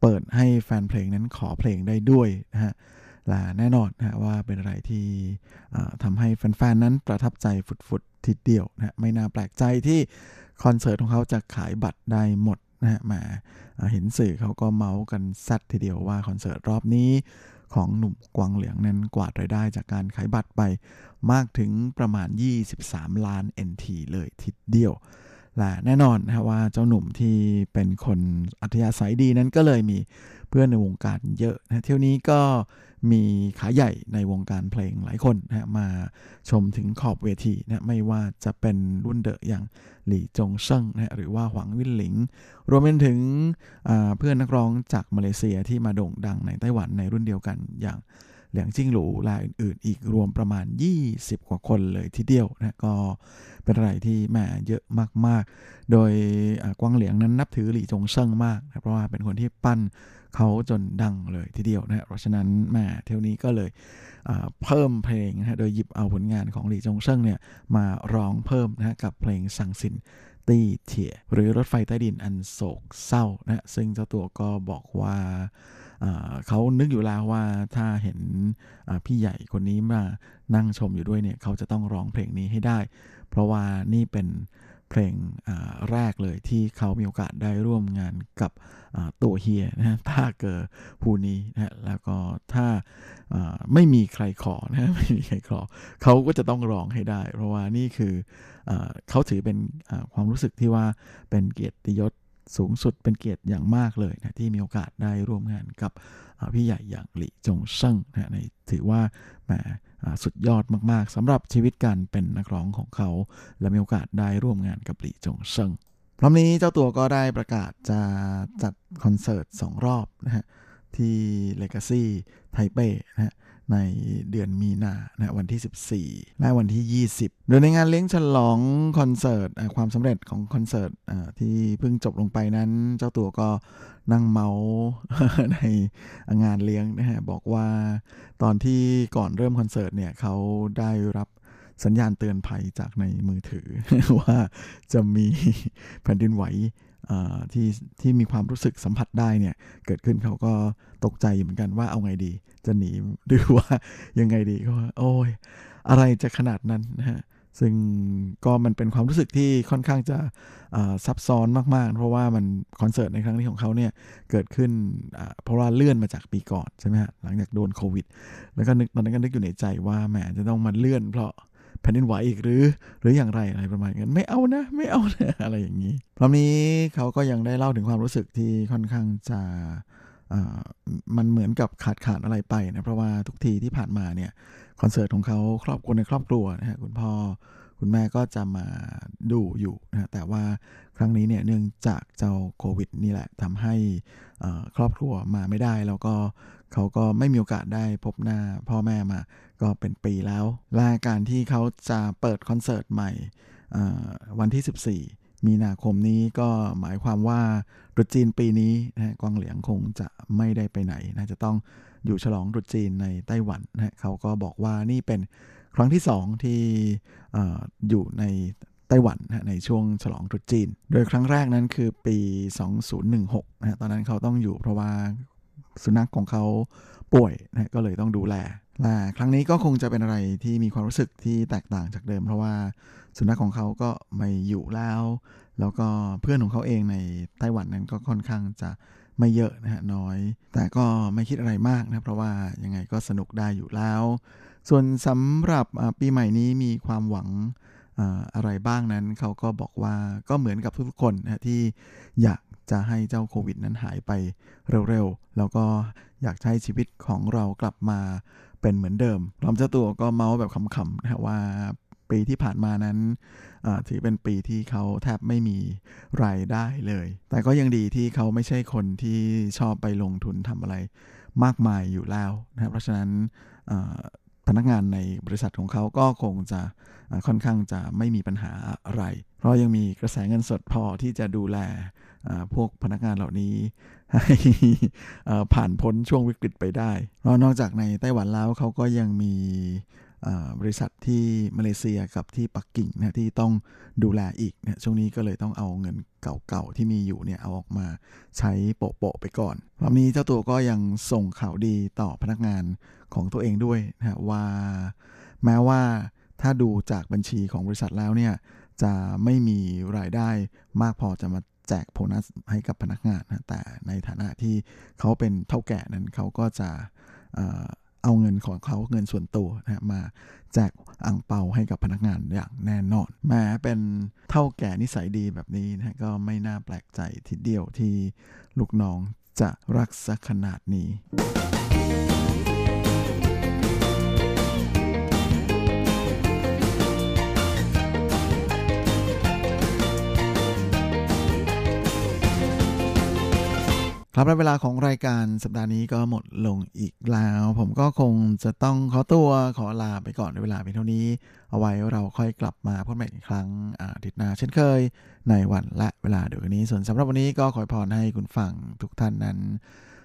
[0.00, 2.74] เปิดให้แฟนเพลงนั้นขอเพลงได้ด้วยนะฮะ
[3.28, 5.06] และแน่นอนนะว่าเป็นอะไรที่
[6.02, 7.46] ทำให้แฟนๆนั้นประทับใจ
[7.88, 10.00] ฟุดๆทีเดียวนะไม่น่าแปลกใจที่
[10.64, 13.20] คอนเสิร์ตของเขาจะขายบัตรได้หมดนะฮะมา
[13.92, 17.10] เห็นสื่อเขาก็เมาส์กันซัดทีเดียวว่าคอนเสิร์ตรอบนี้
[17.74, 20.62] ของหนุ่มกวางเหลืองนั้นกวาดรายได้จากการขายบัตรไป
[21.32, 22.28] มากถึงประมาณ
[22.76, 24.92] 23 ล้าน NT เลยทีเดียว
[25.58, 27.36] และแน่นอนนะว่าเจ้าหนุ่มที่
[27.72, 28.20] เป็นคน
[28.60, 29.98] อัธยาศัยดีนั้นก็เลยมี
[30.48, 32.40] เพื่อนในวงการเยอะนะเที่ยวนี้ก็
[33.10, 33.22] มี
[33.58, 35.86] ขาใหญ่ในวงการเพลงหลายคนนะมา
[36.50, 39.64] ชมถึงขอบเวทีนะไม่ว่าจะเป็นรุ่นเดอะอย่าง
[40.06, 42.14] หลี่จงเซิงนะหรือว่าหวังวินหลิง
[42.70, 43.18] รวมไปถึง
[44.18, 47.98] เพื่อนนักร้องจากมาเลเซียที่มาโด่งดังในไต้หวันในรุ่นเดียวกันอย่าง
[48.50, 50.64] เหลียงจิ้งหลูรายอื่นๆ อีกรวมประมาณ
[51.06, 52.94] 20 กว่าคนเลยทีเดียวนะก็
[53.64, 54.82] เป็นอะไรที่แหมเยอะ
[55.26, 56.12] มากๆ โดย
[56.80, 59.80] กวางเหลียงนั้นนับถือหลี่จงเซิงมากนะเพราะว่าเป็นคนที่ปั้น
[60.34, 63.70] เขาจนดังเลยทีเดียวนะเพราะฉะนั้นแหมเที่ยวนี้ก็เลย
[64.64, 67.38] เพิ่มเพลงนะโดยหยิบเอาผลงานของหลี่จงเซิงเนี่ย
[67.76, 69.94] มาร้องเพิ่มนะกับเพลงสังสิน
[70.48, 75.16] ตีเถียหรือรถไฟใต้ดินอันโศกเศร้านะซึ่งเจ้าตัวก็บอกว่า
[76.46, 77.44] เขานึกอยู่แล้วว่า
[77.76, 78.18] ถ้าเห็น
[79.06, 80.02] พี่ใหญ่คนนี้มา
[80.54, 82.78] นั่งชมอยู่ด้วยเนี่ยเขาจะต้องร้องเพลงนี้ให้ได้
[83.30, 83.62] เพราะว่า
[83.94, 84.26] นี่เป็น
[84.90, 85.14] เพลง
[85.90, 88.52] แรกเลยที่เขามีโอกาสได้ร่วมงานกับ
[89.22, 90.62] ตัวเฮียนะฮะถ้าเกิด
[91.02, 92.16] ผู้นี้นะฮะแล้วก็
[92.54, 92.66] ถ้า
[93.74, 95.60] ไม่มีใครขอนะไม่มีใครขอ
[96.02, 98.14] เขาก็จะต้องร้องให้ได้ เพราะว่านี่คือ
[98.70, 98.72] อ
[99.10, 99.58] เขาถือเป็น
[100.12, 100.84] ความรู้สึกที่ว่า
[101.30, 102.12] เป็นเกียรติยศ
[102.56, 105.92] สูงสุดเป็นเกียรติอย่างมากเลยนะที่มีโอกาสได้ร่วมงานกับ
[106.54, 108.38] พี่ใหญ่อย่างหลี่จงเซิงนะใน
[108.70, 109.00] ถือว่า
[109.46, 109.76] แหมอ่า
[110.22, 113.10] สุดยอดมากๆสำหรับชีวิตการเป็นนักร้องของเขา
[113.60, 115.70] และมีโอกาสได้ร่วมงานกับหลี่จงเซิง
[116.18, 118.00] พร้อมนี้เจ้าตัวก็ได้ประกาศจะ
[118.62, 118.74] จัด
[119.04, 120.44] คอนเสิร์ตสองรอบนะฮะ
[120.96, 121.16] ที่
[121.62, 122.02] Legacy
[122.52, 123.34] ไทเป้นะฮะ
[123.72, 123.76] ใน
[124.30, 128.58] เดือนมีนานะวันที่ 14 และวันที่ 20 โดยในงานเลี้ยงฉลอง
[128.98, 130.90] คอนเสิร์ตความสำเร็จของคอนเสิร์ต
[131.38, 133.48] ที่เพิ่งจบลงไปนั้น เจ้าตัวก็
[134.12, 134.68] นั่งเมาส์
[135.54, 135.58] ใน
[136.42, 137.66] งานเลี้ยงนะฮะบอกว่า
[138.42, 138.80] ตอนที่
[139.16, 140.34] ก่อนเริ่มคอนเสิร์ตเนี่ยเขา
[140.78, 141.28] ได้รับ
[141.84, 143.66] สัญญาณเตือนภัยจากในมือถือ
[144.18, 144.36] ว่า
[144.92, 145.26] จะมี
[146.02, 146.44] แผ่นดินไหว
[147.52, 147.66] ที่
[148.00, 149.54] ที่มีความรู้สึกสัมผัสได้เนี่ย
[149.86, 150.52] เกิดขึ้นเขาก็
[151.04, 152.32] ตกใจอยู่เหมือนกันว่าเอาไงดี
[152.66, 152.90] จะหนี
[153.28, 153.66] หรือว่า
[154.20, 155.30] ยังไงดีก็ว่าโอ้ย
[155.88, 157.20] อะไรจะขนาดนั้นนะฮะ
[157.60, 157.72] ซึ่ง
[158.44, 160.18] ก็มันเป็นความรู้สึกที่ค่อนข้างจะ
[161.06, 162.44] ซับซ้อนมาก ๆ เพราะว่ามัน
[162.80, 163.90] คอนเสิร์ตในครั้งนี้ของเขาเนี่ย
[164.30, 164.70] เกิดขึ้น
[165.44, 168.06] เพราะว่าเลื่อนมาจากปีก่อนใช่ไหมฮะหลังจากโดนโควิด
[168.54, 171.32] แล้วก็นึกตอนนั้นก็นึกอยู่ในใจว่าแหมจะต้องมาเลื่อนเพราะ
[171.82, 172.62] แผ่นดินไหวอีกหรือ
[173.00, 176.54] หรืออย่างไรอะไรประมาณนั้นไม่เอานะ ไม่เอานะอะไรอย่างนี้พร้อมนี้
[176.94, 179.40] เขาก็ยังได้เล่าถึงความรู้สึกที่ค่อนข้างจะ
[181.16, 184.30] มันเหมือนกับขาดขาดอะไรไปนะเพราะว่าทุกทีที่ผ่านมาเนี่ย
[184.80, 187.12] คอนเสิร์ตของเขาครอบครัวในครอบครัวนะฮะคุณพ่อ
[187.80, 188.66] คุณแม่ก็จะมา
[189.32, 190.42] ดูอยู่นะแต่ว่า
[190.96, 193.74] ครั้งนี้เนี่ยเนื่องจากเจ้าโควิดนี่แหละทำให้
[194.76, 196.14] ครอบครัวมาไม่ได้ แล้วก็
[196.72, 198.38] เขาก็ไม่มีโอกาสได้พบหน้า
[198.68, 199.20] พ่อแม่มา
[199.62, 200.44] ก็เป็นปีแล้ว
[200.74, 203.10] และการที่เขาจะเปิดคอนเสิร์ตใหม่
[204.40, 206.48] วันที่ 14 มีนาคมนี้ก็
[206.80, 207.40] หมายความว่า
[207.94, 211.56] ตรุษจีนปีนี้นะกวางเหลียงคงจะไม่ได้ไปไหนนะจะต้อง
[212.06, 215.20] อยู่ฉลองตรุษจีนในไต้หวันนะฮะเขาก็บอกว่านี่เป็น
[215.76, 216.60] ครั้งที่สองที่
[217.36, 217.38] อ
[217.88, 218.24] อยู่ใน
[218.88, 222.18] ไต้หวันนะในช่วงฉลองตรุษจีน โดยครั้งแรกนั้นคือปี
[222.90, 224.90] 2016นะฮะตอนนั้นเขาต้องอยู่เพราะว่า
[225.82, 226.44] สุนัขของเขา
[227.14, 228.34] ป่วยนะฮะก็เลยต้องดูแล
[228.82, 232.54] และครั้งนี้ก็คงจะเป็นอะไรที่มีความรู้สึกที่แตกต่างจากเดิม เพราะว่า
[233.16, 235.02] สุนัขของเขาก็ไม่อยู่แล้ว
[235.60, 235.88] แล้วก็
[236.20, 236.96] เพื่อนของเขาเองใน
[237.38, 238.70] ไต้หวันนั้นก็ค่อนข้างจะ
[239.18, 240.18] ไม่เยอะนะฮะน้อย
[240.52, 240.84] แต่ก็
[241.14, 242.30] ไม่คิดอะไรมากนะเพราะว่า
[242.64, 244.02] ยังไงก็สนุกได้อยู่แล้ว
[244.68, 245.66] ส่วนสำหรับ
[245.98, 247.28] ปีใหม่นี้มีความหวัง
[248.34, 249.94] อะไรบ้างนั้นเขาก็บอกว่า
[250.28, 251.60] ก็เหมือนกับทุกๆคนนะฮะที่
[252.22, 252.40] อยาก
[252.70, 254.12] จะให้เจ้าโควิดนั้นหายไป
[254.88, 255.64] เร็วๆ แล้วก็
[256.22, 258.00] อยากให้ชีวิตของเรากลับมา
[258.60, 261.38] เป็นเหมือนเดิมพร้อมเจ้าตัวก็เมาส์แบบขำๆนะฮะว่า
[262.10, 262.98] ปีที่ผ่านมานั้น
[263.88, 265.58] ถือเป็นปีที่เขาแทบไม่มี
[266.24, 269.18] รายได้เลย แต่ก็ยังดีที่เขาไม่ใช่คนที่
[269.58, 270.76] ชอบไปลงทุนทำอะไร
[271.44, 273.10] มากมายอยู่แล้วนะครับเพราะฉะนั้น
[274.48, 276.60] พนักงานในบริษัทของเขาก็คงจะ
[277.26, 278.52] ค่อนข้างจะไม่มีปัญหา
[278.86, 279.04] อะไร
[279.38, 281.58] เพราะยังมีกระแสเงินสดพอที่จะดูแล
[282.54, 283.54] พวกพนักงานเหล่านี้
[284.12, 284.36] ให้
[285.54, 289.34] ผ่านพ้นช่วงวิกฤตไปได้เพราะนอกจากในไต้หวันแล้วเขาก็ยังมี
[290.60, 291.24] บริษัทที่
[291.56, 293.52] มาเลเซียกับที่ปักกิ่งนะที่ต้อง
[294.04, 297.86] ดูแลอีกนะช่วงนี้ก็เลยต้องเอาเงินเก่าๆที่มีอยู่เนี่ยเอาออกมา
[298.38, 302.64] ใช้โปะๆไปก่อนรอบนี้เจ้าตัวก็ยังส่งข่าวดีต่อพนักงาน
[303.14, 304.44] ของตัวเองด้วยนะฮะว่า
[305.44, 305.80] แม้ว่า
[306.40, 308.34] ถ้าดูจากบัญชีของบริษัทแล้วเนี่ย
[308.82, 308.92] จะ
[309.24, 309.58] ไม่มี
[309.98, 310.28] รายได้
[310.82, 314.54] มากพอจะมาแจกโบนัสให้กับพนักงานนะแต่ในฐานะที่
[314.98, 316.70] เขาเป็นเท่าแก่นั้นเขาก็จะ
[318.02, 320.00] เอาเงินของเขาเงินส่วนตัวนะมา
[320.54, 320.72] แจก
[321.06, 323.78] อ่างเปาให้กับพนักงานอย่างแน่นอน แม้เป็น
[324.30, 327.94] เท่าแก่นิสัยดีแบบนี้นะก็ไม่น่าแปลกใจทีเดียวที่
[328.58, 328.98] ลูกน้อง
[329.40, 330.88] จะรักสักขนาดนี้
[344.20, 348.14] ครับและเวลาของรายการสัปดาห์นี้ก็หมดลงอีกแล้ว ผมก็คง
[348.44, 351.06] จะต้องขอตัวขอลาไปก่อนในเวลาเพียงเท่านี้
[351.50, 353.48] เอาไว้เราค่อยกลับมาพบกันใหม่อีกครั้ง
[353.80, 354.80] อาทิตย์หน้าเช่นเคย
[355.28, 358.52] ในวันและเวลาเดียวกันนี้ ส่วนสำหรับวันนี้ก็ขอพรให้คุณฟัง
[358.82, 359.38] ทุกท่านนั้น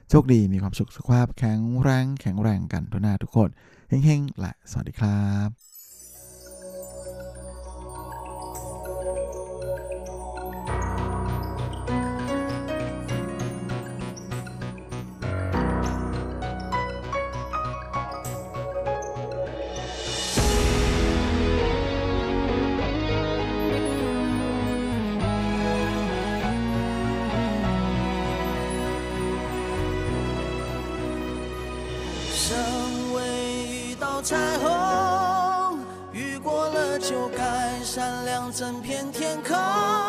[0.10, 3.50] โชคดีมีความสุขสุขภาพแข็งแรงแข็งแรงกันทุกหน้าทุกคน
[3.90, 5.50] เฮ้งๆและสวัสดีครับ
[38.56, 40.05] 「整片天空。